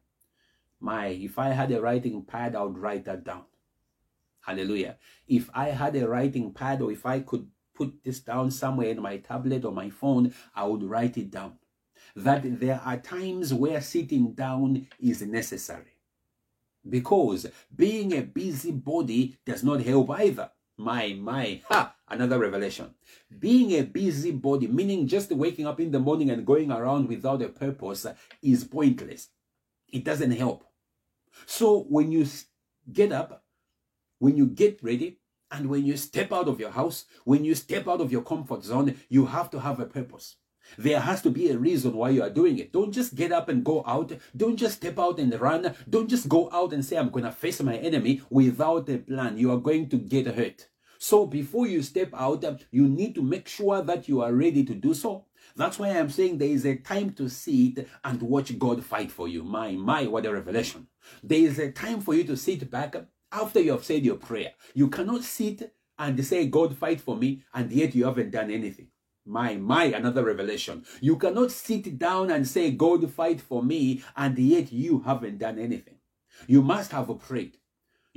My, 0.80 1.08
if 1.08 1.38
I 1.38 1.50
had 1.50 1.72
a 1.72 1.82
writing 1.82 2.24
pad, 2.24 2.56
I 2.56 2.64
would 2.64 2.78
write 2.78 3.06
that 3.06 3.24
down. 3.24 3.44
Hallelujah. 4.42 4.98
If 5.28 5.50
I 5.54 5.70
had 5.70 5.96
a 5.96 6.08
writing 6.08 6.54
pad 6.54 6.82
or 6.82 6.92
if 6.92 7.06
I 7.06 7.20
could 7.20 7.48
put 7.76 8.04
this 8.04 8.20
down 8.20 8.52
somewhere 8.52 8.90
in 8.90 9.02
my 9.02 9.18
tablet 9.18 9.66
or 9.66 9.72
my 9.72 9.90
phone, 9.90 10.34
I 10.56 10.66
would 10.66 10.84
write 10.84 11.18
it 11.18 11.32
down. 11.32 11.54
That 12.16 12.60
there 12.60 12.82
are 12.84 12.98
times 12.98 13.54
where 13.54 13.82
sitting 13.82 14.34
down 14.34 14.88
is 15.00 15.22
necessary. 15.22 15.96
Because 16.88 17.46
being 17.76 18.14
a 18.14 18.22
busybody 18.22 19.38
does 19.46 19.64
not 19.64 19.82
help 19.82 20.10
either. 20.12 20.50
My, 20.78 21.14
my, 21.20 21.62
ha, 21.68 21.94
another 22.08 22.40
revelation. 22.40 22.96
Being 23.38 23.72
a 23.74 23.84
busybody, 23.84 24.68
meaning 24.68 25.08
just 25.08 25.30
waking 25.32 25.68
up 25.68 25.80
in 25.82 25.92
the 25.92 26.00
morning 26.00 26.30
and 26.32 26.46
going 26.46 26.72
around 26.72 27.10
without 27.10 27.42
a 27.42 27.50
purpose, 27.50 28.08
is 28.42 28.64
pointless. 28.64 29.28
It 29.90 30.06
doesn't 30.06 30.32
help. 30.32 30.69
So 31.46 31.84
when 31.90 32.12
you 32.12 32.26
get 32.92 33.12
up, 33.12 33.44
when 34.20 34.38
you 34.38 34.48
get 34.48 34.84
ready, 34.84 35.20
and 35.52 35.70
when 35.70 35.86
you 35.86 35.98
step 35.98 36.32
out 36.32 36.48
of 36.48 36.60
your 36.60 36.72
house, 36.72 37.06
when 37.24 37.44
you 37.44 37.56
step 37.56 37.88
out 37.88 38.02
of 38.02 38.12
your 38.12 38.22
comfort 38.22 38.64
zone, 38.64 38.96
you 39.10 39.26
have 39.26 39.50
to 39.52 39.60
have 39.60 39.80
a 39.80 39.86
purpose. 39.86 40.36
There 40.78 41.00
has 41.00 41.24
to 41.24 41.32
be 41.32 41.50
a 41.50 41.58
reason 41.58 41.94
why 41.94 42.12
you 42.12 42.22
are 42.22 42.30
doing 42.30 42.60
it. 42.60 42.72
Don't 42.72 42.92
just 42.92 43.16
get 43.16 43.32
up 43.32 43.50
and 43.50 43.64
go 43.64 43.84
out. 43.88 44.12
Don't 44.38 44.58
just 44.58 44.76
step 44.76 45.00
out 45.00 45.18
and 45.18 45.34
run. 45.42 45.74
Don't 45.90 46.08
just 46.08 46.30
go 46.30 46.50
out 46.54 46.74
and 46.74 46.86
say, 46.86 46.98
I'm 46.98 47.10
going 47.10 47.26
to 47.26 47.32
face 47.32 47.60
my 47.62 47.78
enemy 47.78 48.22
without 48.30 48.88
a 48.90 49.00
plan. 49.00 49.40
You 49.40 49.52
are 49.52 49.58
going 49.58 49.90
to 49.90 49.98
get 49.98 50.28
hurt. 50.28 50.68
So 51.00 51.26
before 51.26 51.66
you 51.66 51.82
step 51.82 52.10
out, 52.14 52.46
you 52.70 52.88
need 52.88 53.16
to 53.16 53.24
make 53.24 53.48
sure 53.48 53.82
that 53.82 54.08
you 54.08 54.22
are 54.22 54.34
ready 54.34 54.64
to 54.66 54.76
do 54.76 54.94
so. 54.94 55.26
That's 55.60 55.78
why 55.78 55.90
I'm 55.90 56.10
saying 56.10 56.38
there 56.38 56.48
is 56.48 56.66
a 56.66 56.78
time 56.78 57.12
to 57.16 57.28
sit 57.28 57.86
and 58.06 58.22
watch 58.22 58.58
God 58.58 58.82
fight 58.82 59.12
for 59.12 59.28
you. 59.28 59.44
My, 59.44 59.74
my, 59.74 60.08
what 60.08 60.26
a 60.26 60.32
revelation. 60.32 60.88
There 61.22 61.38
is 61.40 61.60
a 61.60 61.70
time 61.70 62.00
for 62.00 62.16
you 62.16 62.24
to 62.24 62.38
sit 62.38 62.72
back 62.72 62.96
after 63.30 63.60
you 63.60 63.72
have 63.72 63.84
said 63.84 64.06
your 64.06 64.16
prayer. 64.16 64.54
You 64.74 64.88
cannot 64.88 65.24
sit 65.24 65.76
and 65.98 66.26
say, 66.26 66.48
God 66.48 66.78
fight 66.78 67.02
for 67.02 67.18
me, 67.18 67.44
and 67.54 67.70
yet 67.74 67.94
you 67.94 68.06
haven't 68.06 68.32
done 68.32 68.50
anything. 68.50 68.88
My, 69.26 69.58
my, 69.58 69.84
another 69.84 70.24
revelation. 70.24 70.86
You 71.02 71.18
cannot 71.18 71.52
sit 71.52 72.00
down 72.00 72.32
and 72.32 72.48
say, 72.48 72.72
God 72.72 73.12
fight 73.12 73.42
for 73.42 73.62
me, 73.62 74.02
and 74.16 74.40
yet 74.40 74.72
you 74.72 75.02
haven't 75.02 75.40
done 75.40 75.60
anything. 75.60 75.96
You 76.48 76.62
must 76.62 76.94
have 76.94 77.12
prayed. 77.20 77.58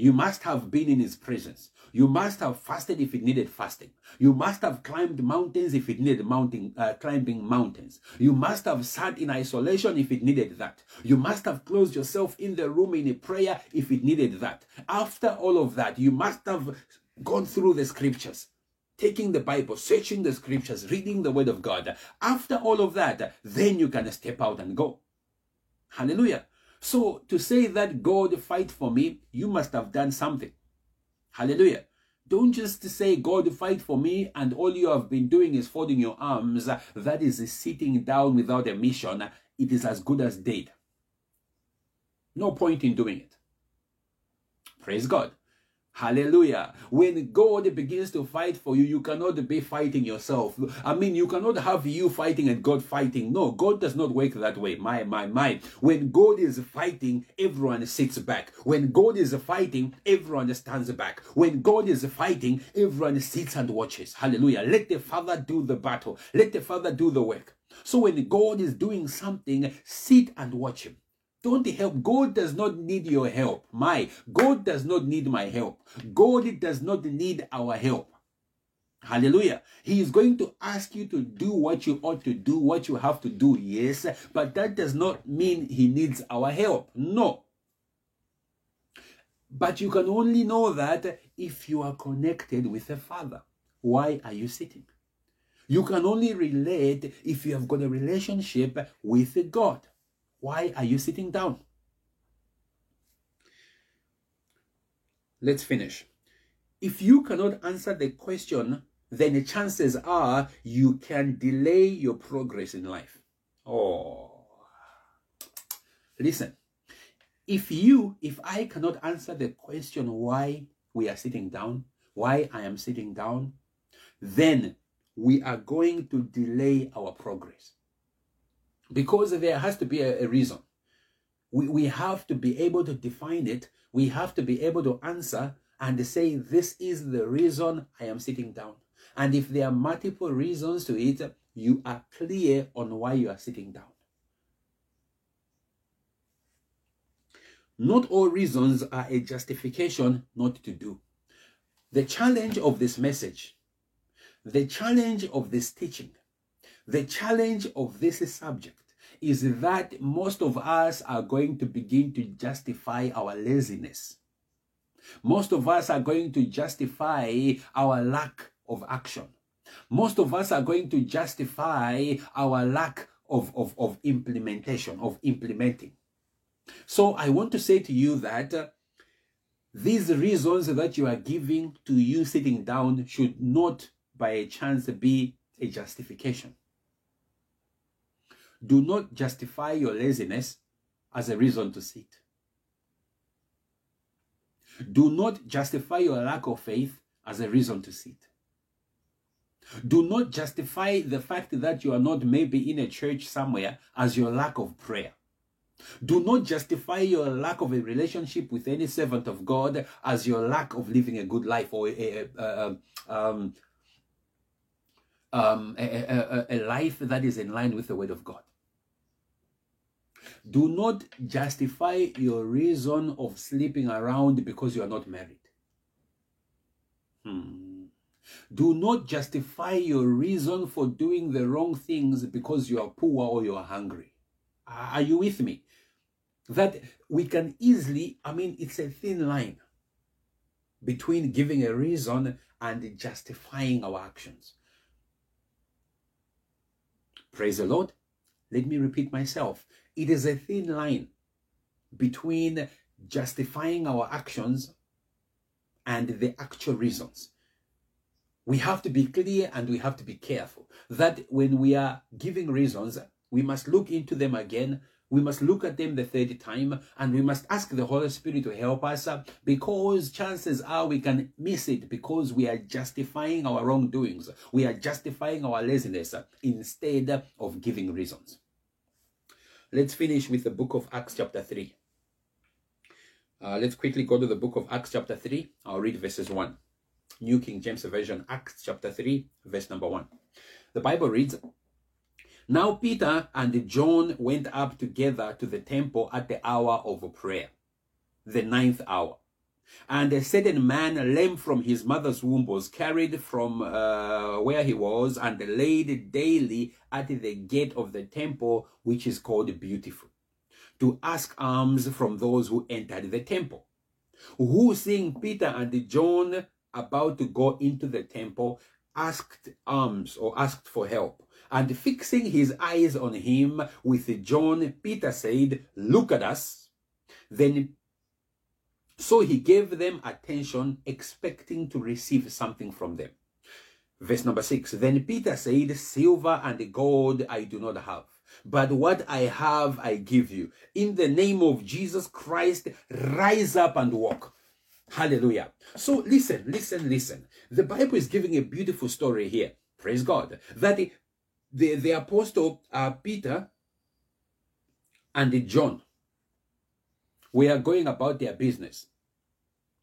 You 0.02 0.12
must 0.12 0.42
have 0.42 0.68
been 0.68 0.88
in 0.88 0.98
his 0.98 1.14
presence. 1.14 1.70
You 1.92 2.08
must 2.08 2.40
have 2.40 2.58
fasted 2.58 3.00
if 3.00 3.14
it 3.14 3.22
needed 3.22 3.48
fasting. 3.48 3.90
You 4.18 4.32
must 4.32 4.62
have 4.62 4.82
climbed 4.82 5.22
mountains 5.22 5.74
if 5.74 5.88
it 5.88 6.00
needed 6.00 6.26
mountain, 6.26 6.74
uh, 6.76 6.94
climbing 6.94 7.48
mountains. 7.48 8.00
You 8.18 8.32
must 8.32 8.64
have 8.64 8.84
sat 8.84 9.18
in 9.18 9.30
isolation 9.30 9.96
if 9.96 10.10
it 10.10 10.24
needed 10.24 10.58
that. 10.58 10.82
You 11.04 11.16
must 11.16 11.44
have 11.44 11.64
closed 11.64 11.94
yourself 11.94 12.34
in 12.40 12.56
the 12.56 12.68
room 12.68 12.94
in 12.94 13.06
a 13.06 13.12
prayer 13.12 13.60
if 13.72 13.92
it 13.92 14.02
needed 14.02 14.40
that. 14.40 14.64
After 14.88 15.28
all 15.28 15.56
of 15.56 15.76
that, 15.76 16.00
you 16.00 16.10
must 16.10 16.40
have 16.46 16.76
gone 17.22 17.46
through 17.46 17.74
the 17.74 17.84
scriptures 17.84 18.48
taking 18.98 19.30
the 19.30 19.40
Bible, 19.40 19.76
searching 19.76 20.24
the 20.24 20.32
scriptures, 20.32 20.90
reading 20.90 21.22
the 21.22 21.30
word 21.30 21.48
of 21.48 21.62
God. 21.62 21.96
After 22.20 22.56
all 22.56 22.80
of 22.80 22.94
that, 22.94 23.36
then 23.44 23.78
you 23.78 23.88
can 23.88 24.10
step 24.10 24.40
out 24.40 24.58
and 24.58 24.76
go. 24.76 24.98
Hallelujah. 25.88 26.46
So 26.84 27.22
to 27.28 27.38
say 27.38 27.68
that 27.68 28.02
God 28.02 28.38
fight 28.42 28.72
for 28.72 28.90
me, 28.90 29.20
you 29.30 29.46
must 29.46 29.72
have 29.72 29.92
done 29.92 30.10
something. 30.10 30.50
Hallelujah. 31.30 31.84
Don't 32.26 32.52
just 32.52 32.82
say, 32.82 33.14
God, 33.16 33.52
fight 33.52 33.80
for 33.80 33.96
me, 33.96 34.32
and 34.34 34.52
all 34.52 34.74
you 34.74 34.88
have 34.88 35.08
been 35.08 35.28
doing 35.28 35.54
is 35.54 35.68
folding 35.68 36.00
your 36.00 36.16
arms. 36.18 36.66
That 36.66 37.22
is 37.22 37.52
sitting 37.52 38.02
down 38.02 38.34
without 38.34 38.66
a 38.66 38.74
mission. 38.74 39.22
It 39.58 39.70
is 39.70 39.84
as 39.84 40.00
good 40.00 40.20
as 40.20 40.36
dead. 40.36 40.72
No 42.34 42.50
point 42.50 42.82
in 42.82 42.94
doing 42.94 43.20
it. 43.20 43.36
Praise 44.82 45.06
God. 45.06 45.30
Hallelujah. 45.94 46.72
When 46.90 47.32
God 47.32 47.74
begins 47.74 48.10
to 48.12 48.24
fight 48.24 48.56
for 48.56 48.74
you, 48.74 48.82
you 48.82 49.00
cannot 49.02 49.46
be 49.46 49.60
fighting 49.60 50.04
yourself. 50.04 50.58
I 50.84 50.94
mean, 50.94 51.14
you 51.14 51.26
cannot 51.26 51.58
have 51.58 51.86
you 51.86 52.08
fighting 52.08 52.48
and 52.48 52.62
God 52.62 52.82
fighting. 52.82 53.32
No, 53.32 53.52
God 53.52 53.80
does 53.80 53.94
not 53.94 54.14
work 54.14 54.32
that 54.34 54.56
way. 54.56 54.76
My, 54.76 55.04
my, 55.04 55.26
my. 55.26 55.60
When 55.80 56.10
God 56.10 56.38
is 56.38 56.58
fighting, 56.58 57.26
everyone 57.38 57.86
sits 57.86 58.18
back. 58.18 58.52
When 58.64 58.90
God 58.90 59.18
is 59.18 59.34
fighting, 59.34 59.94
everyone 60.06 60.52
stands 60.54 60.90
back. 60.92 61.20
When 61.34 61.60
God 61.60 61.88
is 61.88 62.04
fighting, 62.06 62.62
everyone 62.74 63.20
sits 63.20 63.54
and 63.56 63.68
watches. 63.68 64.14
Hallelujah. 64.14 64.62
Let 64.66 64.88
the 64.88 64.98
Father 64.98 65.44
do 65.46 65.62
the 65.62 65.76
battle. 65.76 66.18
Let 66.32 66.52
the 66.52 66.62
Father 66.62 66.92
do 66.92 67.10
the 67.10 67.22
work. 67.22 67.54
So 67.84 68.00
when 68.00 68.28
God 68.28 68.60
is 68.60 68.74
doing 68.74 69.08
something, 69.08 69.72
sit 69.84 70.30
and 70.36 70.54
watch 70.54 70.84
Him. 70.84 70.96
Don't 71.42 71.66
help. 71.66 72.02
God 72.02 72.34
does 72.34 72.54
not 72.54 72.76
need 72.76 73.06
your 73.06 73.28
help. 73.28 73.66
My 73.72 74.08
God 74.32 74.64
does 74.64 74.84
not 74.84 75.06
need 75.06 75.26
my 75.26 75.44
help. 75.44 75.80
God 76.14 76.60
does 76.60 76.80
not 76.80 77.04
need 77.04 77.48
our 77.50 77.76
help. 77.76 78.08
Hallelujah. 79.02 79.62
He 79.82 80.00
is 80.00 80.12
going 80.12 80.38
to 80.38 80.54
ask 80.60 80.94
you 80.94 81.06
to 81.06 81.20
do 81.20 81.50
what 81.50 81.86
you 81.86 81.98
ought 82.02 82.22
to 82.24 82.34
do, 82.34 82.58
what 82.58 82.86
you 82.86 82.94
have 82.94 83.20
to 83.22 83.28
do, 83.28 83.58
yes, 83.60 84.06
but 84.32 84.54
that 84.54 84.76
does 84.76 84.94
not 84.94 85.28
mean 85.28 85.68
he 85.68 85.88
needs 85.88 86.22
our 86.30 86.52
help. 86.52 86.90
No. 86.94 87.42
But 89.50 89.80
you 89.80 89.90
can 89.90 90.08
only 90.08 90.44
know 90.44 90.72
that 90.72 91.18
if 91.36 91.68
you 91.68 91.82
are 91.82 91.96
connected 91.96 92.66
with 92.66 92.86
the 92.86 92.96
Father. 92.96 93.42
Why 93.80 94.20
are 94.24 94.32
you 94.32 94.46
sitting? 94.46 94.84
You 95.66 95.82
can 95.82 96.06
only 96.06 96.34
relate 96.34 97.12
if 97.24 97.44
you 97.44 97.54
have 97.54 97.66
got 97.66 97.82
a 97.82 97.88
relationship 97.88 98.88
with 99.02 99.50
God. 99.50 99.80
Why 100.42 100.72
are 100.76 100.82
you 100.82 100.98
sitting 100.98 101.30
down? 101.30 101.60
Let's 105.40 105.62
finish. 105.62 106.04
If 106.80 107.00
you 107.00 107.22
cannot 107.22 107.64
answer 107.64 107.94
the 107.94 108.10
question, 108.10 108.82
then 109.08 109.34
the 109.34 109.44
chances 109.44 109.94
are 109.94 110.48
you 110.64 110.94
can 110.94 111.38
delay 111.38 111.84
your 111.84 112.14
progress 112.14 112.74
in 112.74 112.84
life. 112.84 113.22
Oh, 113.64 114.46
listen. 116.18 116.56
If 117.46 117.70
you, 117.70 118.16
if 118.20 118.40
I 118.42 118.64
cannot 118.64 118.98
answer 119.04 119.34
the 119.36 119.50
question 119.50 120.10
why 120.10 120.66
we 120.92 121.08
are 121.08 121.16
sitting 121.16 121.50
down, 121.50 121.84
why 122.14 122.48
I 122.52 122.62
am 122.62 122.76
sitting 122.76 123.14
down, 123.14 123.52
then 124.20 124.74
we 125.14 125.40
are 125.44 125.58
going 125.58 126.08
to 126.08 126.24
delay 126.24 126.90
our 126.96 127.12
progress 127.12 127.74
because 128.92 129.38
there 129.38 129.58
has 129.58 129.76
to 129.78 129.84
be 129.84 130.00
a, 130.02 130.24
a 130.24 130.28
reason. 130.28 130.58
We, 131.50 131.68
we 131.68 131.84
have 131.86 132.26
to 132.28 132.34
be 132.34 132.58
able 132.60 132.84
to 132.84 132.94
define 132.94 133.46
it. 133.46 133.68
We 133.92 134.08
have 134.08 134.34
to 134.34 134.42
be 134.42 134.62
able 134.62 134.82
to 134.84 135.00
answer 135.02 135.54
and 135.80 136.04
say, 136.06 136.36
This 136.36 136.76
is 136.78 137.10
the 137.10 137.26
reason 137.26 137.86
I 138.00 138.06
am 138.06 138.18
sitting 138.18 138.52
down. 138.52 138.74
And 139.16 139.34
if 139.34 139.48
there 139.48 139.68
are 139.68 139.72
multiple 139.72 140.32
reasons 140.32 140.84
to 140.86 140.98
it, 140.98 141.36
you 141.54 141.82
are 141.84 142.04
clear 142.16 142.68
on 142.74 142.94
why 142.94 143.14
you 143.14 143.28
are 143.28 143.38
sitting 143.38 143.72
down. 143.72 143.84
Not 147.78 148.10
all 148.10 148.28
reasons 148.28 148.82
are 148.84 149.06
a 149.10 149.20
justification 149.20 150.24
not 150.36 150.62
to 150.62 150.70
do. 150.72 151.00
The 151.90 152.04
challenge 152.04 152.56
of 152.56 152.78
this 152.78 152.96
message, 152.96 153.56
the 154.44 154.66
challenge 154.66 155.26
of 155.26 155.50
this 155.50 155.72
teaching, 155.72 156.12
the 156.86 157.04
challenge 157.04 157.66
of 157.76 158.00
this 158.00 158.34
subject 158.34 158.81
is 159.22 159.60
that 159.60 160.00
most 160.00 160.42
of 160.42 160.58
us 160.58 161.00
are 161.02 161.22
going 161.22 161.58
to 161.58 161.66
begin 161.66 162.12
to 162.14 162.24
justify 162.24 163.10
our 163.14 163.34
laziness. 163.36 164.18
Most 165.22 165.52
of 165.52 165.68
us 165.68 165.90
are 165.90 166.00
going 166.00 166.32
to 166.32 166.44
justify 166.46 167.54
our 167.74 168.02
lack 168.02 168.50
of 168.68 168.84
action. 168.88 169.28
Most 169.88 170.18
of 170.18 170.34
us 170.34 170.52
are 170.52 170.62
going 170.62 170.88
to 170.90 171.00
justify 171.00 172.14
our 172.36 172.64
lack 172.64 173.08
of, 173.28 173.52
of, 173.56 173.74
of 173.78 173.98
implementation, 174.02 174.98
of 175.00 175.18
implementing. 175.22 175.92
So 176.86 177.14
I 177.14 177.30
want 177.30 177.52
to 177.52 177.58
say 177.58 177.78
to 177.80 177.92
you 177.92 178.16
that 178.16 178.54
uh, 178.54 178.66
these 179.74 180.14
reasons 180.14 180.66
that 180.66 180.98
you 180.98 181.06
are 181.06 181.16
giving 181.16 181.76
to 181.86 181.94
you 181.94 182.24
sitting 182.24 182.64
down 182.64 183.06
should 183.06 183.40
not 183.40 183.88
by 184.16 184.30
a 184.30 184.46
chance 184.46 184.86
be 184.86 185.36
a 185.58 185.68
justification. 185.68 186.54
Do 188.64 188.80
not 188.80 189.12
justify 189.12 189.72
your 189.72 189.92
laziness 189.92 190.58
as 191.14 191.28
a 191.28 191.36
reason 191.36 191.72
to 191.72 191.82
sit. 191.82 192.06
Do 194.90 195.10
not 195.10 195.46
justify 195.46 195.98
your 195.98 196.22
lack 196.22 196.46
of 196.46 196.60
faith 196.60 196.98
as 197.26 197.40
a 197.40 197.48
reason 197.48 197.82
to 197.82 197.92
sit. 197.92 198.28
Do 199.86 200.08
not 200.08 200.30
justify 200.30 201.00
the 201.00 201.20
fact 201.20 201.60
that 201.60 201.84
you 201.84 201.92
are 201.92 201.98
not 201.98 202.24
maybe 202.24 202.70
in 202.70 202.78
a 202.78 202.88
church 202.88 203.28
somewhere 203.28 203.78
as 203.96 204.16
your 204.16 204.30
lack 204.30 204.58
of 204.58 204.76
prayer. 204.78 205.12
Do 206.04 206.22
not 206.22 206.44
justify 206.44 207.00
your 207.00 207.28
lack 207.28 207.60
of 207.60 207.72
a 207.72 207.80
relationship 207.80 208.52
with 208.52 208.68
any 208.68 208.86
servant 208.86 209.26
of 209.26 209.44
God 209.44 209.86
as 210.04 210.26
your 210.26 210.46
lack 210.48 210.74
of 210.74 210.88
living 210.88 211.18
a 211.18 211.24
good 211.24 211.44
life 211.44 211.72
or 211.72 211.88
a, 211.88 211.92
a, 211.92 212.28
a 212.38 212.76
um, 213.08 213.54
um, 215.32 215.74
a, 215.78 216.46
a 216.50 216.58
life 216.66 216.98
that 217.00 217.24
is 217.24 217.38
in 217.38 217.52
line 217.52 217.74
with 217.74 217.88
the 217.88 217.96
Word 217.96 218.10
of 218.10 218.22
God. 218.22 218.42
Do 220.48 220.68
not 220.68 221.04
justify 221.26 222.08
your 222.16 222.44
reason 222.44 223.14
of 223.18 223.38
sleeping 223.38 223.88
around 223.88 224.44
because 224.44 224.74
you 224.74 224.82
are 224.82 224.88
not 224.88 225.06
married. 225.06 225.38
Hmm. 227.24 227.84
Do 228.52 228.74
not 228.74 229.06
justify 229.06 229.74
your 229.74 230.06
reason 230.06 230.66
for 230.66 230.86
doing 230.86 231.32
the 231.32 231.46
wrong 231.46 231.74
things 231.74 232.24
because 232.24 232.70
you 232.70 232.80
are 232.80 232.90
poor 232.90 233.28
or 233.28 233.44
you 233.44 233.56
are 233.56 233.64
hungry. 233.64 234.12
Are 234.66 235.02
you 235.02 235.18
with 235.18 235.40
me? 235.40 235.64
That 236.48 236.80
we 237.08 237.24
can 237.24 237.54
easily, 237.58 238.18
I 238.24 238.32
mean, 238.32 238.56
it's 238.58 238.78
a 238.78 238.88
thin 238.88 239.28
line 239.28 239.58
between 240.84 241.30
giving 241.30 241.64
a 241.64 241.74
reason 241.74 242.38
and 242.60 242.98
justifying 242.98 243.84
our 243.84 244.00
actions. 244.00 244.54
Praise 247.32 247.58
the 247.58 247.64
Lord. 247.64 247.92
Let 248.50 248.66
me 248.66 248.76
repeat 248.76 249.12
myself. 249.12 249.64
It 249.94 250.08
is 250.08 250.24
a 250.26 250.36
thin 250.36 250.68
line 250.68 251.08
between 251.96 252.68
justifying 253.08 253.86
our 253.86 254.08
actions 254.10 254.74
and 255.84 256.08
the 256.20 256.34
actual 256.38 256.74
reasons. 256.74 257.30
We 258.46 258.58
have 258.58 258.82
to 258.82 258.90
be 258.90 259.06
clear 259.06 259.50
and 259.52 259.68
we 259.68 259.78
have 259.78 259.96
to 259.96 260.04
be 260.04 260.14
careful 260.14 260.68
that 260.90 261.20
when 261.28 261.58
we 261.58 261.74
are 261.74 262.02
giving 262.16 262.50
reasons, 262.50 262.98
we 263.30 263.42
must 263.42 263.68
look 263.68 263.90
into 263.90 264.14
them 264.14 264.34
again. 264.34 264.80
We 265.10 265.20
must 265.20 265.42
look 265.42 265.62
at 265.62 265.76
them 265.76 265.94
the 265.94 266.04
third 266.04 266.40
time 266.40 266.80
and 266.96 267.12
we 267.12 267.20
must 267.20 267.44
ask 267.50 267.68
the 267.68 267.84
Holy 267.84 268.08
Spirit 268.08 268.44
to 268.44 268.56
help 268.56 268.82
us 268.84 269.06
uh, 269.06 269.22
because 269.44 270.10
chances 270.10 270.62
are 270.62 270.86
we 270.86 271.00
can 271.00 271.32
miss 271.36 271.68
it 271.68 271.90
because 271.90 272.32
we 272.32 272.48
are 272.48 272.56
justifying 272.56 273.46
our 273.46 273.64
wrongdoings. 273.64 274.30
We 274.52 274.64
are 274.64 274.72
justifying 274.72 275.44
our 275.44 275.62
laziness 275.62 276.14
uh, 276.14 276.24
instead 276.42 277.24
of 277.38 277.60
giving 277.60 277.92
reasons. 277.92 278.38
Let's 279.74 279.94
finish 279.94 280.28
with 280.28 280.44
the 280.44 280.50
book 280.50 280.74
of 280.74 280.86
Acts, 280.92 281.14
chapter 281.14 281.40
3. 281.40 281.74
Uh, 283.42 283.56
let's 283.56 283.74
quickly 283.74 284.02
go 284.04 284.18
to 284.18 284.26
the 284.26 284.36
book 284.36 284.54
of 284.56 284.66
Acts, 284.70 284.90
chapter 284.90 285.16
3. 285.16 285.48
I'll 285.64 285.80
read 285.80 285.96
verses 285.96 286.28
1. 286.28 286.58
New 287.22 287.40
King 287.40 287.62
James 287.62 287.82
Version, 287.84 288.26
Acts, 288.28 288.62
chapter 288.62 288.92
3, 288.92 289.26
verse 289.46 289.70
number 289.70 289.88
1. 289.88 290.06
The 290.74 290.80
Bible 290.82 291.08
reads 291.08 291.38
Now 292.48 292.74
Peter 292.74 293.28
and 293.34 293.66
John 293.66 294.14
went 294.18 294.46
up 294.52 294.76
together 294.76 295.34
to 295.38 295.46
the 295.46 295.60
temple 295.60 296.10
at 296.12 296.28
the 296.28 296.46
hour 296.46 296.82
of 296.84 297.10
prayer, 297.14 297.48
the 298.26 298.42
ninth 298.42 298.82
hour. 298.86 299.16
And 299.88 300.12
a 300.12 300.22
certain 300.22 300.66
man, 300.66 301.14
lame 301.14 301.36
from 301.36 301.62
his 301.62 301.84
mother's 301.84 302.22
womb, 302.22 302.46
was 302.46 302.68
carried 302.68 303.20
from 303.20 303.62
uh, 303.62 304.40
where 304.40 304.64
he 304.64 304.74
was 304.74 305.18
and 305.18 305.38
laid 305.40 306.12
daily 306.12 306.74
at 306.90 307.08
the 307.08 307.34
gate 307.34 307.72
of 307.76 307.92
the 307.92 308.04
temple, 308.04 308.68
which 308.82 309.06
is 309.06 309.18
called 309.18 309.58
Beautiful, 309.60 310.08
to 310.80 310.98
ask 311.02 311.34
alms 311.38 311.88
from 311.88 312.18
those 312.18 312.48
who 312.48 312.66
entered 312.70 313.10
the 313.10 313.20
temple. 313.20 313.66
Who, 314.38 314.74
seeing 314.74 315.20
Peter 315.20 315.46
and 315.46 315.88
John 315.88 316.46
about 316.72 317.18
to 317.18 317.26
go 317.26 317.58
into 317.60 317.86
the 317.86 318.02
temple, 318.02 318.60
asked 318.94 319.48
alms 319.66 320.16
or 320.16 320.38
asked 320.38 320.68
for 320.68 320.86
help. 320.86 321.22
And 321.50 321.76
fixing 321.76 322.26
his 322.26 322.54
eyes 322.58 322.96
on 322.96 323.14
him 323.14 323.62
with 323.82 324.24
John, 324.24 324.72
Peter 324.82 325.12
said, 325.12 325.66
Look 325.76 326.12
at 326.12 326.22
us. 326.22 326.70
Then 327.30 327.76
so 328.98 329.20
he 329.20 329.38
gave 329.38 329.78
them 329.78 330.00
attention, 330.04 330.78
expecting 330.86 331.68
to 331.70 331.78
receive 331.78 332.32
something 332.32 332.70
from 332.70 332.96
them. 332.96 333.10
Verse 334.00 334.24
number 334.24 334.42
six 334.42 334.72
Then 334.72 335.04
Peter 335.04 335.36
said, 335.36 335.76
Silver 335.76 336.40
and 336.42 336.72
gold 336.72 337.24
I 337.28 337.44
do 337.44 337.58
not 337.58 337.76
have, 337.76 338.04
but 338.44 338.72
what 338.72 339.04
I 339.08 339.20
have 339.20 339.78
I 339.78 339.96
give 339.96 340.30
you. 340.30 340.50
In 340.74 340.94
the 340.94 341.08
name 341.08 341.42
of 341.42 341.64
Jesus 341.64 342.06
Christ, 342.06 342.68
rise 342.90 343.56
up 343.56 343.76
and 343.76 343.92
walk. 343.92 344.34
Hallelujah. 344.90 345.52
So 345.76 345.98
listen, 346.06 346.44
listen, 346.46 346.88
listen. 346.88 347.26
The 347.50 347.62
Bible 347.62 347.94
is 347.94 348.08
giving 348.08 348.36
a 348.36 348.42
beautiful 348.42 348.88
story 348.88 349.28
here. 349.28 349.52
Praise 349.78 350.02
God. 350.02 350.38
That 350.56 350.76
the, 350.76 350.92
the, 351.52 351.76
the 351.76 351.92
apostle 351.92 352.62
uh, 352.72 352.90
Peter 352.90 353.48
and 355.14 355.48
John 355.48 355.80
were 357.32 357.58
going 357.58 357.86
about 357.86 358.18
their 358.18 358.32
business. 358.32 358.86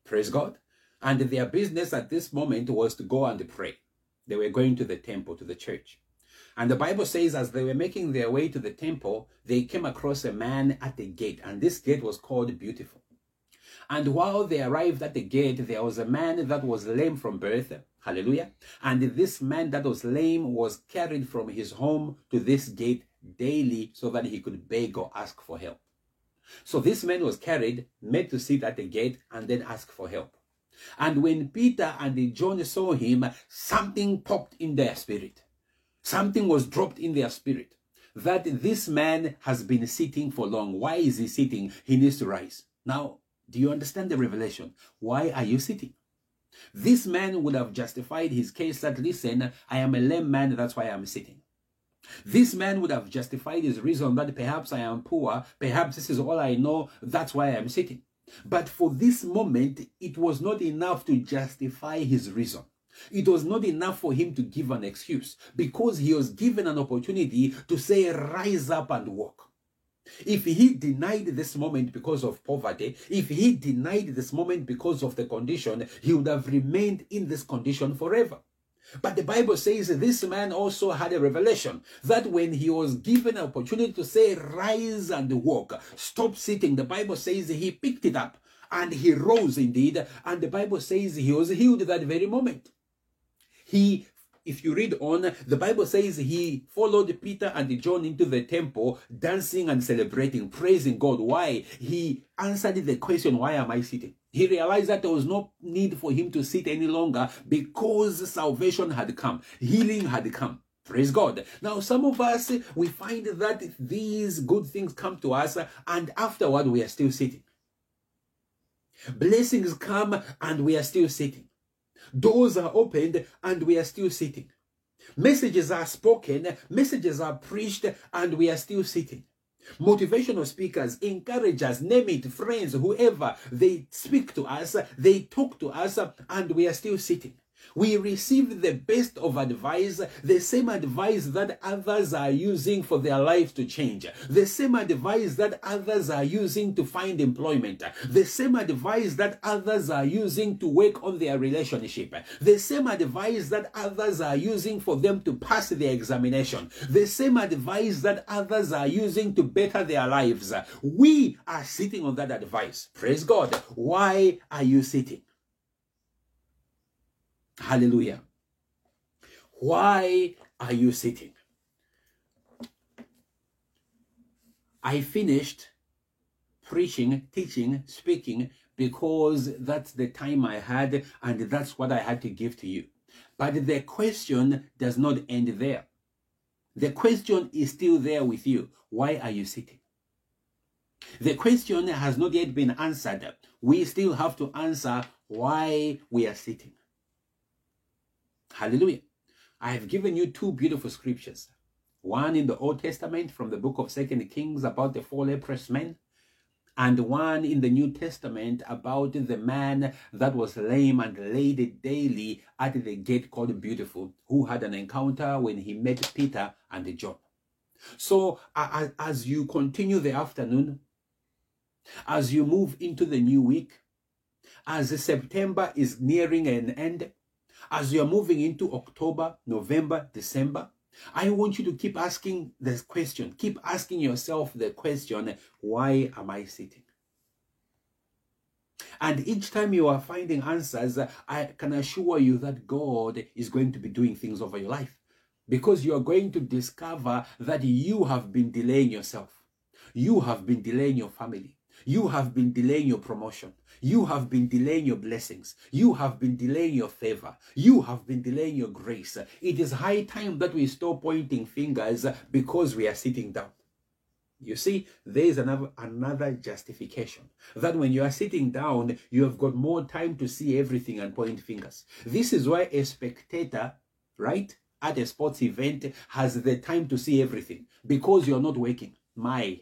Praise 0.05 0.29
God. 0.29 0.57
And 1.01 1.19
their 1.19 1.45
business 1.45 1.93
at 1.93 2.09
this 2.09 2.33
moment 2.33 2.69
was 2.69 2.95
to 2.95 3.03
go 3.03 3.25
and 3.25 3.47
pray. 3.47 3.75
They 4.27 4.35
were 4.35 4.49
going 4.49 4.75
to 4.77 4.85
the 4.85 4.97
temple, 4.97 5.35
to 5.37 5.43
the 5.43 5.55
church. 5.55 5.99
And 6.57 6.69
the 6.69 6.75
Bible 6.75 7.05
says, 7.05 7.35
as 7.35 7.51
they 7.51 7.63
were 7.63 7.73
making 7.73 8.11
their 8.11 8.29
way 8.29 8.49
to 8.49 8.59
the 8.59 8.71
temple, 8.71 9.29
they 9.45 9.63
came 9.63 9.85
across 9.85 10.25
a 10.25 10.33
man 10.33 10.77
at 10.81 10.97
the 10.97 11.07
gate, 11.07 11.39
and 11.43 11.61
this 11.61 11.79
gate 11.79 12.03
was 12.03 12.17
called 12.17 12.59
Beautiful. 12.59 13.01
And 13.89 14.09
while 14.09 14.45
they 14.45 14.61
arrived 14.61 15.01
at 15.01 15.13
the 15.13 15.21
gate, 15.21 15.65
there 15.65 15.83
was 15.83 15.97
a 15.97 16.05
man 16.05 16.47
that 16.47 16.63
was 16.63 16.85
lame 16.85 17.15
from 17.15 17.39
birth. 17.39 17.73
Hallelujah. 18.01 18.51
And 18.83 19.01
this 19.01 19.41
man 19.41 19.71
that 19.71 19.83
was 19.83 20.03
lame 20.03 20.53
was 20.53 20.81
carried 20.89 21.27
from 21.27 21.49
his 21.49 21.71
home 21.71 22.17
to 22.29 22.39
this 22.39 22.69
gate 22.69 23.05
daily 23.37 23.91
so 23.93 24.09
that 24.11 24.25
he 24.25 24.41
could 24.41 24.67
beg 24.67 24.97
or 24.97 25.11
ask 25.15 25.41
for 25.41 25.57
help. 25.57 25.79
So 26.63 26.79
this 26.79 27.03
man 27.03 27.23
was 27.23 27.37
carried, 27.37 27.87
made 28.01 28.29
to 28.29 28.39
sit 28.39 28.63
at 28.63 28.77
the 28.77 28.87
gate, 28.87 29.19
and 29.31 29.47
then 29.47 29.61
ask 29.61 29.91
for 29.91 30.09
help. 30.09 30.35
And 30.97 31.21
when 31.21 31.49
Peter 31.49 31.93
and 31.99 32.33
John 32.33 32.63
saw 32.63 32.93
him, 32.93 33.25
something 33.47 34.21
popped 34.21 34.55
in 34.59 34.75
their 34.75 34.95
spirit. 34.95 35.43
Something 36.01 36.47
was 36.47 36.67
dropped 36.67 36.99
in 36.99 37.13
their 37.13 37.29
spirit. 37.29 37.75
That 38.15 38.45
this 38.45 38.87
man 38.87 39.35
has 39.41 39.63
been 39.63 39.85
sitting 39.87 40.31
for 40.31 40.47
long. 40.47 40.79
Why 40.79 40.95
is 40.95 41.17
he 41.17 41.27
sitting? 41.27 41.71
He 41.83 41.97
needs 41.97 42.17
to 42.19 42.25
rise. 42.25 42.63
Now, 42.85 43.19
do 43.49 43.59
you 43.59 43.71
understand 43.71 44.09
the 44.09 44.17
revelation? 44.17 44.73
Why 44.99 45.31
are 45.31 45.43
you 45.43 45.59
sitting? 45.59 45.93
This 46.73 47.05
man 47.05 47.43
would 47.43 47.55
have 47.55 47.73
justified 47.73 48.31
his 48.31 48.51
case 48.51 48.81
that, 48.81 48.99
listen, 48.99 49.51
I 49.69 49.77
am 49.77 49.95
a 49.95 49.99
lame 49.99 50.29
man, 50.29 50.55
that's 50.55 50.75
why 50.75 50.85
I'm 50.85 51.05
sitting. 51.05 51.41
This 52.25 52.53
man 52.53 52.81
would 52.81 52.91
have 52.91 53.09
justified 53.09 53.63
his 53.63 53.79
reason 53.79 54.15
that 54.15 54.35
perhaps 54.35 54.73
I 54.73 54.79
am 54.79 55.01
poor, 55.03 55.43
perhaps 55.59 55.95
this 55.95 56.09
is 56.09 56.19
all 56.19 56.39
I 56.39 56.55
know, 56.55 56.89
that's 57.01 57.33
why 57.33 57.49
I'm 57.49 57.69
sitting. 57.69 58.01
But 58.45 58.69
for 58.69 58.91
this 58.91 59.23
moment, 59.23 59.87
it 59.99 60.17
was 60.17 60.41
not 60.41 60.61
enough 60.61 61.05
to 61.05 61.17
justify 61.17 61.99
his 61.99 62.31
reason. 62.31 62.63
It 63.11 63.27
was 63.27 63.45
not 63.45 63.63
enough 63.65 63.99
for 63.99 64.13
him 64.13 64.33
to 64.35 64.41
give 64.41 64.71
an 64.71 64.83
excuse 64.83 65.37
because 65.55 65.99
he 65.99 66.13
was 66.13 66.31
given 66.31 66.67
an 66.67 66.77
opportunity 66.77 67.53
to 67.67 67.77
say, 67.77 68.09
Rise 68.09 68.69
up 68.69 68.91
and 68.91 69.07
walk. 69.09 69.49
If 70.25 70.45
he 70.45 70.73
denied 70.73 71.27
this 71.27 71.55
moment 71.55 71.93
because 71.93 72.23
of 72.23 72.43
poverty, 72.43 72.97
if 73.09 73.29
he 73.29 73.55
denied 73.55 74.07
this 74.07 74.33
moment 74.33 74.65
because 74.65 75.03
of 75.03 75.15
the 75.15 75.25
condition, 75.25 75.87
he 76.01 76.13
would 76.13 76.27
have 76.27 76.47
remained 76.47 77.05
in 77.11 77.27
this 77.27 77.43
condition 77.43 77.95
forever. 77.95 78.39
But 79.01 79.15
the 79.15 79.23
Bible 79.23 79.57
says 79.57 79.87
this 79.87 80.23
man 80.23 80.51
also 80.51 80.91
had 80.91 81.13
a 81.13 81.19
revelation 81.19 81.81
that 82.03 82.27
when 82.27 82.53
he 82.53 82.69
was 82.69 82.95
given 82.95 83.37
an 83.37 83.45
opportunity 83.45 83.93
to 83.93 84.03
say, 84.03 84.35
Rise 84.35 85.09
and 85.11 85.31
walk, 85.43 85.81
stop 85.95 86.35
sitting, 86.35 86.75
the 86.75 86.83
Bible 86.83 87.15
says 87.15 87.49
he 87.49 87.71
picked 87.71 88.05
it 88.05 88.15
up 88.15 88.37
and 88.71 88.93
he 88.93 89.13
rose 89.13 89.57
indeed. 89.57 90.05
And 90.25 90.41
the 90.41 90.47
Bible 90.47 90.81
says 90.81 91.15
he 91.15 91.31
was 91.31 91.49
healed 91.49 91.81
that 91.81 92.01
very 92.01 92.25
moment. 92.25 92.69
He 93.65 94.07
if 94.49 94.63
you 94.63 94.73
read 94.73 94.95
on, 94.99 95.33
the 95.45 95.57
Bible 95.57 95.85
says 95.85 96.17
he 96.17 96.65
followed 96.73 97.21
Peter 97.21 97.51
and 97.55 97.81
John 97.81 98.03
into 98.03 98.25
the 98.25 98.43
temple, 98.43 98.99
dancing 99.17 99.69
and 99.69 99.83
celebrating, 99.83 100.49
praising 100.49 100.97
God. 100.97 101.19
Why? 101.19 101.63
He 101.79 102.23
answered 102.37 102.75
the 102.75 102.97
question, 102.97 103.37
Why 103.37 103.53
am 103.53 103.69
I 103.71 103.81
sitting? 103.81 104.15
He 104.31 104.47
realized 104.47 104.87
that 104.87 105.01
there 105.01 105.11
was 105.11 105.25
no 105.25 105.51
need 105.61 105.97
for 105.97 106.11
him 106.11 106.31
to 106.31 106.43
sit 106.43 106.67
any 106.67 106.87
longer 106.87 107.29
because 107.47 108.29
salvation 108.29 108.91
had 108.91 109.15
come, 109.15 109.41
healing 109.59 110.05
had 110.05 110.31
come. 110.33 110.61
Praise 110.83 111.11
God. 111.11 111.45
Now, 111.61 111.79
some 111.81 112.03
of 112.05 112.19
us, 112.19 112.51
we 112.73 112.87
find 112.87 113.27
that 113.27 113.63
these 113.77 114.39
good 114.39 114.65
things 114.65 114.93
come 114.93 115.17
to 115.17 115.33
us 115.33 115.55
and 115.85 116.11
afterward 116.17 116.65
we 116.65 116.81
are 116.81 116.87
still 116.87 117.11
sitting. 117.11 117.43
Blessings 119.15 119.75
come 119.75 120.21
and 120.41 120.65
we 120.65 120.75
are 120.75 120.83
still 120.83 121.07
sitting. 121.07 121.48
Doors 122.17 122.57
are 122.57 122.71
opened 122.73 123.25
and 123.43 123.63
we 123.63 123.77
are 123.77 123.83
still 123.83 124.09
sitting. 124.09 124.49
Messages 125.15 125.71
are 125.71 125.85
spoken, 125.85 126.55
messages 126.69 127.19
are 127.19 127.35
preached, 127.35 127.85
and 128.13 128.33
we 128.35 128.49
are 128.49 128.57
still 128.57 128.83
sitting. 128.83 129.23
Motivational 129.79 130.45
speakers, 130.45 130.97
encouragers, 130.99 131.81
name 131.81 132.09
it, 132.09 132.31
friends, 132.31 132.73
whoever, 132.73 133.35
they 133.51 133.87
speak 133.91 134.33
to 134.33 134.45
us, 134.45 134.75
they 134.97 135.21
talk 135.23 135.59
to 135.59 135.69
us, 135.69 135.99
and 136.29 136.51
we 136.51 136.67
are 136.67 136.73
still 136.73 136.97
sitting. 136.97 137.33
We 137.75 137.97
receive 137.97 138.61
the 138.61 138.73
best 138.73 139.17
of 139.17 139.37
advice, 139.37 140.01
the 140.23 140.39
same 140.39 140.69
advice 140.69 141.27
that 141.27 141.59
others 141.61 142.13
are 142.13 142.31
using 142.31 142.83
for 142.83 142.99
their 142.99 143.19
life 143.19 143.53
to 143.55 143.65
change, 143.65 144.07
the 144.29 144.45
same 144.45 144.75
advice 144.75 145.35
that 145.35 145.59
others 145.63 146.09
are 146.09 146.23
using 146.23 146.75
to 146.75 146.85
find 146.85 147.21
employment, 147.21 147.83
the 148.07 148.25
same 148.25 148.55
advice 148.55 149.15
that 149.15 149.39
others 149.43 149.89
are 149.89 150.05
using 150.05 150.57
to 150.57 150.67
work 150.67 151.03
on 151.03 151.19
their 151.19 151.37
relationship, 151.37 152.15
the 152.41 152.57
same 152.57 152.87
advice 152.87 153.49
that 153.49 153.71
others 153.73 154.21
are 154.21 154.35
using 154.35 154.79
for 154.79 154.95
them 154.95 155.21
to 155.21 155.33
pass 155.33 155.69
their 155.69 155.93
examination, 155.93 156.69
the 156.89 157.05
same 157.05 157.37
advice 157.37 158.01
that 158.01 158.25
others 158.27 158.71
are 158.71 158.87
using 158.87 159.33
to 159.35 159.43
better 159.43 159.83
their 159.83 160.07
lives. 160.07 160.53
We 160.81 161.37
are 161.47 161.63
sitting 161.63 162.05
on 162.05 162.15
that 162.15 162.31
advice. 162.31 162.89
Praise 162.93 163.23
God. 163.23 163.53
Why 163.75 164.39
are 164.51 164.63
you 164.63 164.83
sitting? 164.83 165.21
Hallelujah. 167.59 168.21
Why 169.51 170.35
are 170.59 170.73
you 170.73 170.91
sitting? 170.91 171.33
I 174.81 175.01
finished 175.01 175.67
preaching, 176.65 177.27
teaching, 177.31 177.83
speaking 177.85 178.49
because 178.77 179.57
that's 179.59 179.91
the 179.91 180.07
time 180.07 180.45
I 180.45 180.59
had 180.59 181.03
and 181.21 181.41
that's 181.41 181.77
what 181.77 181.91
I 181.91 181.99
had 181.99 182.21
to 182.21 182.29
give 182.29 182.55
to 182.57 182.67
you. 182.67 182.85
But 183.37 183.65
the 183.65 183.81
question 183.81 184.69
does 184.77 184.97
not 184.97 185.19
end 185.27 185.49
there. 185.59 185.85
The 186.75 186.91
question 186.91 187.49
is 187.51 187.71
still 187.71 187.99
there 187.99 188.23
with 188.23 188.47
you. 188.47 188.69
Why 188.89 189.17
are 189.17 189.31
you 189.31 189.43
sitting? 189.43 189.79
The 191.19 191.35
question 191.35 191.87
has 191.87 192.17
not 192.17 192.33
yet 192.33 192.55
been 192.55 192.71
answered. 192.71 193.35
We 193.61 193.83
still 193.83 194.13
have 194.13 194.37
to 194.37 194.51
answer 194.53 195.03
why 195.27 195.99
we 196.09 196.27
are 196.27 196.35
sitting. 196.35 196.71
Hallelujah. 198.53 198.99
I 199.61 199.71
have 199.71 199.87
given 199.87 200.15
you 200.15 200.27
two 200.27 200.51
beautiful 200.51 200.89
scriptures. 200.89 201.49
One 202.01 202.35
in 202.35 202.47
the 202.47 202.57
Old 202.57 202.81
Testament 202.81 203.31
from 203.31 203.49
the 203.49 203.57
book 203.57 203.77
of 203.77 203.91
Second 203.91 204.25
Kings 204.29 204.63
about 204.63 204.93
the 204.93 205.01
four 205.01 205.25
leprous 205.25 205.69
men, 205.69 205.97
and 206.77 206.97
one 206.99 207.43
in 207.43 207.59
the 207.59 207.69
New 207.69 207.91
Testament 207.91 208.63
about 208.69 209.11
the 209.11 209.35
man 209.35 209.93
that 210.13 210.33
was 210.33 210.55
lame 210.55 211.01
and 211.01 211.17
laid 211.33 211.81
daily 211.81 212.41
at 212.57 212.81
the 212.85 212.95
gate 212.95 213.29
called 213.29 213.59
Beautiful, 213.59 214.13
who 214.27 214.45
had 214.45 214.63
an 214.63 214.73
encounter 214.73 215.37
when 215.39 215.57
he 215.57 215.73
met 215.73 216.11
Peter 216.15 216.53
and 216.71 216.97
John. 216.97 217.15
So, 217.97 218.39
as 218.55 219.27
you 219.27 219.45
continue 219.45 219.99
the 219.99 220.13
afternoon, 220.13 220.79
as 222.07 222.33
you 222.33 222.45
move 222.45 222.77
into 222.79 223.05
the 223.05 223.19
new 223.19 223.41
week, 223.41 223.73
as 224.65 225.03
September 225.03 225.73
is 225.75 225.99
nearing 225.99 226.47
an 226.47 226.71
end, 226.71 227.11
as 227.71 227.93
you're 227.93 228.05
moving 228.05 228.41
into 228.41 228.73
October, 228.73 229.37
November, 229.45 230.09
December, 230.13 230.69
I 231.13 231.29
want 231.29 231.59
you 231.59 231.65
to 231.65 231.73
keep 231.73 231.97
asking 231.97 232.51
this 232.59 232.81
question. 232.81 233.33
Keep 233.37 233.59
asking 233.63 233.99
yourself 233.99 234.51
the 234.53 234.71
question, 234.71 235.35
why 235.59 236.11
am 236.17 236.29
I 236.29 236.45
sitting? 236.45 236.83
And 239.01 239.25
each 239.27 239.51
time 239.51 239.73
you 239.73 239.87
are 239.87 239.99
finding 239.99 240.41
answers, 240.41 240.99
I 241.27 241.45
can 241.57 241.73
assure 241.73 242.19
you 242.19 242.37
that 242.39 242.67
God 242.67 243.25
is 243.35 243.49
going 243.49 243.71
to 243.73 243.79
be 243.79 243.89
doing 243.89 244.15
things 244.15 244.41
over 244.41 244.57
your 244.57 244.69
life 244.69 244.97
because 245.47 245.85
you 245.85 245.95
are 245.95 246.01
going 246.01 246.31
to 246.33 246.39
discover 246.39 247.25
that 247.39 247.63
you 247.63 248.03
have 248.03 248.31
been 248.31 248.51
delaying 248.51 248.91
yourself. 248.91 249.41
You 249.93 250.19
have 250.21 250.45
been 250.45 250.61
delaying 250.61 250.97
your 250.97 251.09
family. 251.09 251.55
You 251.85 252.07
have 252.07 252.33
been 252.33 252.53
delaying 252.53 252.87
your 252.87 252.97
promotion. 252.99 253.53
You 253.81 254.05
have 254.05 254.29
been 254.29 254.47
delaying 254.47 254.85
your 254.85 254.97
blessings. 254.97 255.55
You 255.71 255.93
have 255.93 256.19
been 256.19 256.35
delaying 256.35 256.73
your 256.73 256.89
favor. 256.89 257.37
You 257.55 257.81
have 257.81 258.05
been 258.05 258.21
delaying 258.21 258.55
your 258.55 258.67
grace. 258.69 259.17
It 259.41 259.59
is 259.59 259.71
high 259.71 260.03
time 260.03 260.37
that 260.39 260.53
we 260.53 260.67
stop 260.67 261.01
pointing 261.01 261.45
fingers 261.45 262.05
because 262.31 262.75
we 262.75 262.87
are 262.87 262.95
sitting 262.95 263.31
down. 263.31 263.49
You 264.41 264.55
see, 264.55 264.87
there 265.05 265.25
is 265.25 265.37
another, 265.37 265.71
another 265.77 266.31
justification 266.31 267.23
that 267.57 267.75
when 267.75 267.91
you 267.91 268.03
are 268.03 268.11
sitting 268.11 268.51
down, 268.51 268.97
you 269.11 269.23
have 269.23 269.37
got 269.37 269.53
more 269.53 269.83
time 269.83 270.15
to 270.15 270.27
see 270.27 270.57
everything 270.57 271.01
and 271.01 271.13
point 271.13 271.41
fingers. 271.41 271.83
This 272.05 272.31
is 272.31 272.47
why 272.47 272.69
a 272.71 272.83
spectator, 272.85 273.73
right, 274.17 274.55
at 274.81 274.97
a 274.97 275.05
sports 275.05 275.41
event 275.41 275.93
has 276.07 276.41
the 276.41 276.57
time 276.57 276.87
to 276.87 276.97
see 276.97 277.21
everything 277.21 277.65
because 277.85 278.27
you're 278.27 278.39
not 278.39 278.57
working. 278.57 278.95
My 279.15 279.59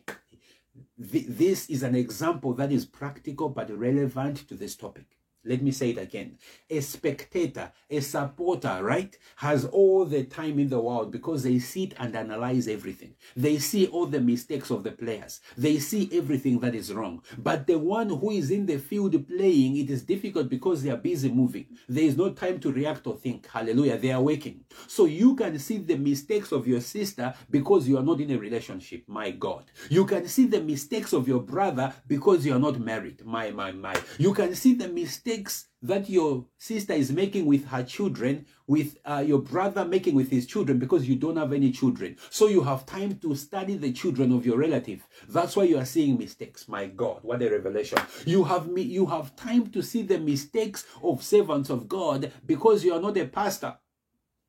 this 0.98 1.70
is 1.70 1.84
an 1.84 1.96
example 1.96 2.54
that 2.54 2.72
is 2.72 2.86
practical 2.86 3.50
but 3.50 3.70
relevant 3.70 4.48
to 4.48 4.56
this 4.56 4.76
topic. 4.76 5.17
Let 5.46 5.62
me 5.62 5.72
say 5.72 5.92
it 5.92 5.98
again. 5.98 6.38
A 6.70 6.82
spectator, 6.82 7.72
a 7.90 8.00
supporter, 8.02 8.80
right, 8.82 9.18
has 9.38 9.66
all 9.66 10.04
the 10.04 10.24
time 10.24 10.60
in 10.60 10.68
the 10.68 10.80
world 10.80 11.12
because 11.12 11.44
they 11.44 11.60
sit 11.60 11.94
and 11.98 12.16
analyze 12.16 12.68
everything. 12.68 13.16
They 13.36 13.60
see 13.60 13.88
all 13.88 14.08
the 14.08 14.20
mistakes 14.20 14.72
of 14.72 14.84
the 14.84 14.92
players. 14.92 15.40
They 15.58 15.80
see 15.80 16.10
everything 16.12 16.60
that 16.60 16.76
is 16.76 16.94
wrong. 16.94 17.24
But 17.38 17.66
the 17.66 17.80
one 17.80 18.10
who 18.10 18.32
is 18.32 18.52
in 18.52 18.66
the 18.66 18.78
field 18.78 19.28
playing, 19.28 19.78
it 19.78 19.90
is 19.90 20.04
difficult 20.04 20.50
because 20.50 20.84
they 20.84 20.90
are 20.90 20.98
busy 20.98 21.32
moving. 21.32 21.68
There 21.88 22.04
is 22.04 22.18
no 22.18 22.32
time 22.32 22.60
to 22.60 22.72
react 22.72 23.08
or 23.08 23.16
think. 23.16 23.48
Hallelujah. 23.48 23.98
They 23.98 24.12
are 24.12 24.22
working. 24.22 24.66
So 24.88 25.06
you 25.06 25.36
can 25.36 25.60
see 25.60 25.78
the 25.78 25.98
mistakes 25.98 26.52
of 26.52 26.68
your 26.68 26.82
sister 26.82 27.34
because 27.50 27.88
you 27.88 27.98
are 27.98 28.04
not 28.04 28.20
in 28.20 28.32
a 28.32 28.38
relationship. 28.38 29.04
My 29.08 29.32
God. 29.32 29.72
You 29.90 30.06
can 30.06 30.28
see 30.28 30.48
the 30.48 30.62
mistakes 30.62 31.14
of 31.14 31.28
your 31.28 31.42
brother 31.42 31.94
because 32.08 32.46
you 32.46 32.54
are 32.54 32.60
not 32.60 32.80
married. 32.80 33.26
My, 33.26 33.52
my, 33.52 33.72
my. 33.72 33.96
You 34.18 34.34
can 34.34 34.54
see 34.54 34.74
the 34.74 34.90
mistakes 34.90 35.37
mistakes 35.38 35.68
that 35.84 36.10
your 36.10 36.46
sister 36.58 36.94
is 36.94 37.12
making 37.12 37.46
with 37.46 37.66
her 37.68 37.84
children, 37.84 38.46
with 38.66 38.98
uh, 39.06 39.24
your 39.26 39.40
brother 39.40 39.86
making 39.86 40.16
with 40.16 40.30
his 40.32 40.48
children, 40.48 40.80
because 40.80 41.08
you 41.08 41.16
don't 41.16 41.38
have 41.38 41.54
any 41.54 41.72
children. 41.72 42.18
So 42.32 42.48
you 42.48 42.64
have 42.64 42.86
time 42.86 43.20
to 43.20 43.36
study 43.36 43.78
the 43.78 43.92
children 43.92 44.32
of 44.32 44.46
your 44.46 44.58
relative. 44.58 45.06
That's 45.30 45.56
why 45.56 45.64
you 45.66 45.78
are 45.78 45.86
seeing 45.86 46.18
mistakes. 46.18 46.68
My 46.68 46.88
God, 46.88 47.20
what 47.22 47.44
a 47.44 47.50
revelation! 47.50 48.00
You 48.26 48.44
have 48.46 48.68
me. 48.68 48.82
You 48.82 49.06
have 49.06 49.36
time 49.36 49.68
to 49.68 49.84
see 49.84 50.02
the 50.02 50.20
mistakes 50.20 50.86
of 51.04 51.24
servants 51.24 51.70
of 51.70 51.88
God 51.88 52.32
because 52.46 52.84
you 52.84 52.94
are 52.94 53.02
not 53.02 53.18
a 53.18 53.26
pastor. 53.26 53.78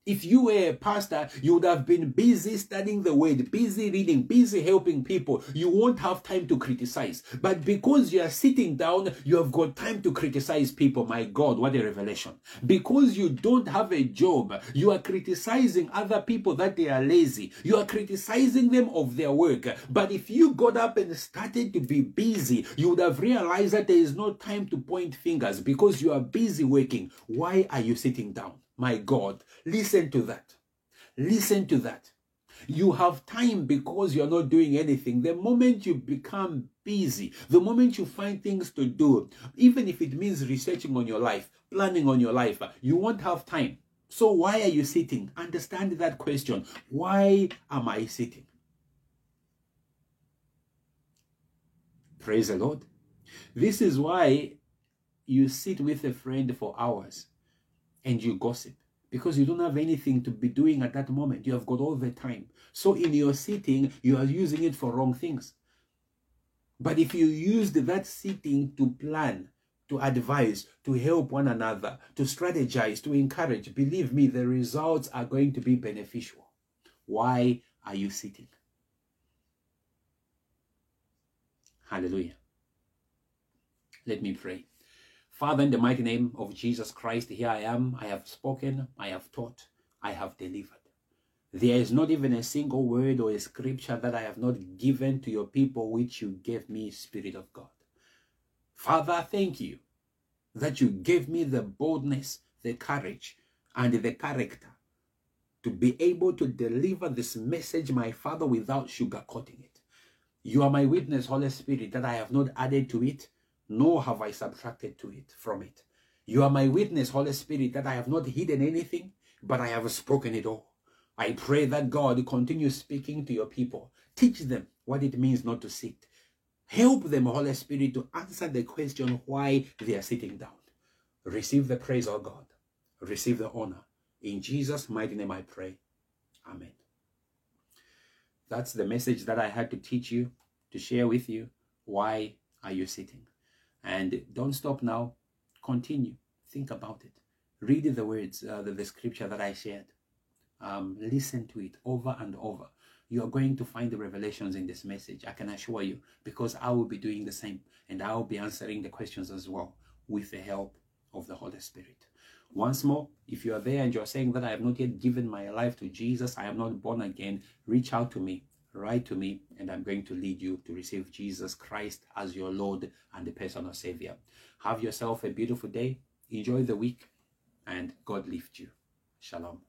If 0.09 0.25
you 0.25 0.47
were 0.47 0.71
a 0.71 0.73
pastor, 0.73 1.29
you 1.43 1.53
would 1.53 1.65
have 1.65 1.85
been 1.85 2.13
busy 2.13 2.57
studying 2.57 3.03
the 3.03 3.13
word, 3.13 3.51
busy 3.51 3.91
reading, 3.91 4.23
busy 4.23 4.63
helping 4.63 5.05
people. 5.05 5.45
You 5.53 5.69
won't 5.69 5.99
have 5.99 6.23
time 6.23 6.47
to 6.47 6.57
criticize. 6.57 7.23
But 7.43 7.63
because 7.63 8.11
you 8.11 8.23
are 8.23 8.31
sitting 8.31 8.75
down, 8.77 9.13
you 9.23 9.37
have 9.37 9.53
got 9.53 9.77
time 9.77 10.01
to 10.01 10.13
criticize 10.13 10.73
people. 10.73 11.05
My 11.05 11.25
God, 11.25 11.59
what 11.59 11.77
a 11.77 11.85
revelation. 11.85 12.33
Because 12.65 13.19
you 13.19 13.29
don't 13.29 13.69
have 13.69 13.93
a 13.93 14.03
job, 14.03 14.63
you 14.73 14.93
are 14.93 14.99
criticizing 14.99 15.91
other 15.93 16.23
people 16.23 16.55
that 16.55 16.77
they 16.77 16.89
are 16.89 17.03
lazy. 17.03 17.53
You 17.63 17.77
are 17.77 17.85
criticizing 17.85 18.71
them 18.71 18.89
of 18.95 19.15
their 19.15 19.33
work. 19.33 19.69
But 19.91 20.11
if 20.11 20.31
you 20.31 20.55
got 20.55 20.79
up 20.79 20.97
and 20.97 21.15
started 21.15 21.75
to 21.75 21.81
be 21.81 22.01
busy, 22.01 22.65
you 22.79 22.89
would 22.89 23.01
have 23.01 23.21
realized 23.21 23.75
that 23.75 23.89
there 23.89 23.99
is 23.99 24.17
no 24.17 24.33
time 24.33 24.69
to 24.69 24.79
point 24.79 25.15
fingers 25.17 25.61
because 25.61 26.01
you 26.01 26.15
are 26.15 26.21
busy 26.21 26.65
working. 26.65 27.13
Why 27.27 27.67
are 27.69 27.81
you 27.81 27.95
sitting 27.95 28.33
down? 28.33 28.55
My 28.79 28.97
God, 28.97 29.43
listen 29.67 30.09
to 30.13 30.23
that. 30.23 30.55
Listen 31.17 31.67
to 31.67 31.79
that. 31.79 32.13
You 32.69 32.93
have 32.93 33.27
time 33.27 33.67
because 33.67 34.15
you're 34.15 34.31
not 34.31 34.49
doing 34.49 34.77
anything. 34.77 35.21
The 35.21 35.35
moment 35.35 35.85
you 35.85 35.97
become 35.97 36.69
busy, 36.85 37.33
the 37.49 37.61
moment 37.61 37.99
you 37.99 38.07
find 38.07 38.43
things 38.43 38.71
to 38.73 38.87
do, 38.87 39.29
even 39.57 39.89
if 39.89 40.01
it 40.01 40.13
means 40.15 40.49
researching 40.49 40.97
on 40.97 41.09
your 41.09 41.19
life, 41.19 41.51
planning 41.73 42.09
on 42.09 42.21
your 42.21 42.33
life, 42.33 42.63
you 42.81 42.97
won't 42.97 43.21
have 43.21 43.45
time. 43.45 43.79
So 44.09 44.31
why 44.33 44.63
are 44.63 44.69
you 44.69 44.85
sitting? 44.85 45.31
Understand 45.37 45.93
that 45.99 46.19
question. 46.19 46.65
Why 46.89 47.49
am 47.71 47.89
I 47.89 48.07
sitting? 48.07 48.47
Praise 52.21 52.49
the 52.49 52.57
Lord. 52.57 52.85
This 53.55 53.83
is 53.83 53.99
why 53.99 54.53
you 55.27 55.49
sit 55.49 55.81
with 55.81 56.05
a 56.05 56.13
friend 56.13 56.57
for 56.57 56.75
hours 56.79 57.27
and 58.09 58.25
you 58.25 58.37
gossip 58.37 58.73
because 59.11 59.39
you 59.39 59.45
don't 59.45 59.61
have 59.61 59.77
anything 59.77 60.23
to 60.23 60.31
be 60.31 60.49
doing 60.49 60.83
at 60.83 60.95
that 60.95 61.11
moment. 61.11 61.47
You 61.47 61.53
have 61.53 61.67
got 61.67 61.79
all 61.79 61.95
the 61.95 62.11
time. 62.11 62.47
So 62.73 62.95
in 62.95 63.13
your 63.13 63.35
sitting, 63.35 63.93
you 64.03 64.17
are 64.17 64.25
using 64.25 64.65
it 64.65 64.75
for 64.75 64.93
wrong 64.93 65.13
things. 65.13 65.55
But 66.81 66.99
if 66.99 67.15
you 67.15 67.27
used 67.27 67.75
that 67.75 68.07
sitting 68.07 68.73
to 68.79 68.91
plan, 68.93 69.51
to 69.89 70.01
advise, 70.01 70.67
to 70.85 70.95
help 70.95 71.33
one 71.33 71.49
another, 71.49 71.99
to 72.15 72.23
strategize, 72.23 73.03
to 73.03 73.13
encourage, 73.13 73.75
believe 73.75 74.13
me, 74.13 74.27
the 74.27 74.47
results 74.47 75.09
are 75.09 75.25
going 75.25 75.53
to 75.53 75.61
be 75.61 75.75
beneficial. 75.75 76.47
Why 77.05 77.61
are 77.85 77.95
you 77.95 78.09
sitting? 78.09 78.49
Hallelujah. 81.91 82.35
Let 84.07 84.23
me 84.23 84.33
pray. 84.33 84.68
Father, 85.39 85.63
in 85.63 85.71
the 85.71 85.79
mighty 85.79 86.03
name 86.03 86.33
of 86.35 86.53
Jesus 86.53 86.91
Christ, 86.91 87.29
here 87.29 87.49
I 87.49 87.61
am. 87.61 87.97
I 88.01 88.07
have 88.07 88.27
spoken, 88.27 88.89
I 88.99 89.11
have 89.11 89.31
taught, 89.31 89.69
I 90.03 90.11
have 90.11 90.37
delivered. 90.37 90.83
There 91.53 91.77
is 91.77 91.93
not 91.93 92.11
even 92.11 92.33
a 92.33 92.43
single 92.43 92.83
word 92.83 93.21
or 93.21 93.31
a 93.31 93.39
scripture 93.39 93.97
that 94.03 94.17
I 94.17 94.23
have 94.23 94.37
not 94.37 94.57
given 94.77 95.21
to 95.21 95.31
your 95.31 95.47
people, 95.47 95.93
which 95.93 96.23
you 96.23 96.41
gave 96.43 96.69
me, 96.69 96.91
Spirit 96.91 97.37
of 97.37 97.53
God. 97.53 97.69
Father, 98.75 99.25
thank 99.31 99.61
you 99.61 99.79
that 100.57 100.81
you 100.81 100.89
gave 100.89 101.29
me 101.29 101.45
the 101.45 101.63
boldness 101.63 102.41
the 102.65 102.75
courage 102.75 103.37
and 103.77 103.95
the 103.95 104.15
character 104.15 104.75
to 105.63 105.71
be 105.71 105.95
able 106.03 106.33
to 106.33 106.49
deliver 106.49 107.09
this 107.09 107.37
message, 107.37 107.93
my 107.93 108.11
Father, 108.11 108.45
without 108.45 108.89
sugarcoating 108.89 109.63
it. 109.63 109.79
You 110.43 110.65
are 110.65 110.71
my 110.71 110.85
witness, 110.85 111.27
Holy 111.27 111.49
Spirit, 111.51 111.93
that 111.93 112.05
I 112.05 112.15
have 112.15 112.33
not 112.33 112.49
added 112.57 112.91
to 112.91 113.05
it, 113.05 113.29
nor 113.69 114.03
have 114.03 114.23
I 114.23 114.31
subtracted 114.31 114.99
to 114.99 115.11
it 115.11 115.33
from 115.39 115.63
it. 115.63 115.83
You 116.27 116.43
are 116.43 116.51
my 116.51 116.69
witness, 116.69 117.11
Holy 117.11 117.33
Spirit, 117.33 117.73
that 117.73 117.87
I 117.87 117.95
have 117.95 118.09
not 118.09 118.27
hidden 118.27 118.67
anything, 118.67 119.13
but 119.43 119.61
I 119.61 119.69
have 119.69 119.91
spoken 119.91 120.35
it 120.35 120.47
all. 120.47 120.71
I 121.17 121.33
pray 121.33 121.67
that 121.67 121.91
God 121.91 122.25
continue 122.27 122.71
speaking 122.71 123.25
to 123.27 123.33
your 123.33 123.47
people. 123.47 123.93
Teach 124.15 124.41
them 124.41 124.67
what 124.85 125.03
it 125.03 125.19
means 125.19 125.45
not 125.45 125.61
to 125.63 125.71
sit. 125.71 126.07
Help 126.67 127.05
them, 127.05 127.27
Holy 127.27 127.55
Spirit, 127.55 127.95
to 127.95 128.09
answer 128.15 128.47
the 128.49 128.63
question 128.63 129.21
why 129.25 129.65
they 129.81 129.95
are 129.95 130.03
sitting 130.03 130.37
down. 130.37 130.51
Receive 131.25 131.67
the 131.67 131.77
praise, 131.77 132.07
of 132.07 132.23
God. 132.23 132.47
Receive 133.01 133.39
the 133.39 133.51
honor. 133.51 133.85
In 134.23 134.43
Jesus' 134.43 134.89
mighty 134.89 135.15
name 135.15 135.31
I 135.31 135.43
pray. 135.43 135.79
Amen. 136.47 136.73
That's 138.49 138.73
the 138.73 138.87
message 138.87 139.25
that 139.25 139.39
I 139.39 139.49
had 139.49 139.71
to 139.71 139.77
teach 139.77 140.11
you, 140.11 140.31
to 140.73 140.79
share 140.79 141.07
with 141.07 141.29
you. 141.29 141.49
Why 141.85 142.35
are 142.63 142.73
you 142.73 142.87
sitting? 142.87 143.23
And 143.85 144.23
don't 144.33 144.53
stop 144.53 144.83
now. 144.83 145.15
Continue. 145.65 146.15
Think 146.51 146.71
about 146.71 147.03
it. 147.05 147.13
Read 147.61 147.95
the 147.95 148.05
words, 148.05 148.45
uh, 148.45 148.63
the, 148.63 148.73
the 148.73 148.85
scripture 148.85 149.29
that 149.29 149.41
I 149.41 149.53
shared. 149.53 149.87
Um, 150.61 150.97
listen 151.01 151.47
to 151.49 151.61
it 151.61 151.77
over 151.85 152.17
and 152.19 152.37
over. 152.37 152.65
You 153.09 153.25
are 153.25 153.29
going 153.29 153.57
to 153.57 153.65
find 153.65 153.91
the 153.91 153.97
revelations 153.97 154.55
in 154.55 154.67
this 154.67 154.85
message, 154.85 155.25
I 155.27 155.33
can 155.33 155.49
assure 155.49 155.83
you, 155.83 155.99
because 156.25 156.57
I 156.61 156.71
will 156.71 156.85
be 156.85 156.99
doing 156.99 157.25
the 157.25 157.33
same 157.33 157.61
and 157.89 158.03
I 158.03 158.15
will 158.15 158.25
be 158.25 158.39
answering 158.39 158.83
the 158.83 158.91
questions 158.91 159.31
as 159.31 159.49
well 159.49 159.77
with 160.09 160.31
the 160.31 160.39
help 160.39 160.77
of 161.15 161.27
the 161.27 161.35
Holy 161.35 161.61
Spirit. 161.61 162.07
Once 162.53 162.85
more, 162.85 163.09
if 163.27 163.45
you 163.45 163.55
are 163.55 163.61
there 163.61 163.83
and 163.83 163.95
you're 163.95 164.07
saying 164.07 164.33
that 164.33 164.45
I 164.45 164.51
have 164.51 164.61
not 164.61 164.79
yet 164.79 165.01
given 165.01 165.29
my 165.29 165.51
life 165.51 165.77
to 165.77 165.89
Jesus, 165.89 166.37
I 166.37 166.47
am 166.47 166.59
not 166.59 166.83
born 166.83 167.03
again, 167.03 167.43
reach 167.67 167.93
out 167.93 168.11
to 168.13 168.21
me, 168.21 168.45
write 168.73 169.07
to 169.07 169.15
me, 169.15 169.41
and 169.59 169.71
I'm 169.71 169.83
going 169.83 170.05
to 170.05 170.15
lead 170.15 170.41
you 170.43 170.61
to 170.67 170.75
receive 170.75 171.11
Jesus 171.11 171.55
Christ 171.55 172.05
as 172.17 172.37
your 172.37 172.51
Lord 172.51 172.91
and 173.15 173.27
the 173.27 173.33
personal 173.33 173.73
Savior. 173.73 174.17
Have 174.61 174.83
yourself 174.83 175.25
a 175.25 175.31
beautiful 175.31 175.69
day, 175.69 175.99
enjoy 176.31 176.63
the 176.63 176.77
week, 176.77 177.09
and 177.67 177.93
God 178.05 178.29
lift 178.29 178.59
you. 178.59 178.69
Shalom. 179.21 179.68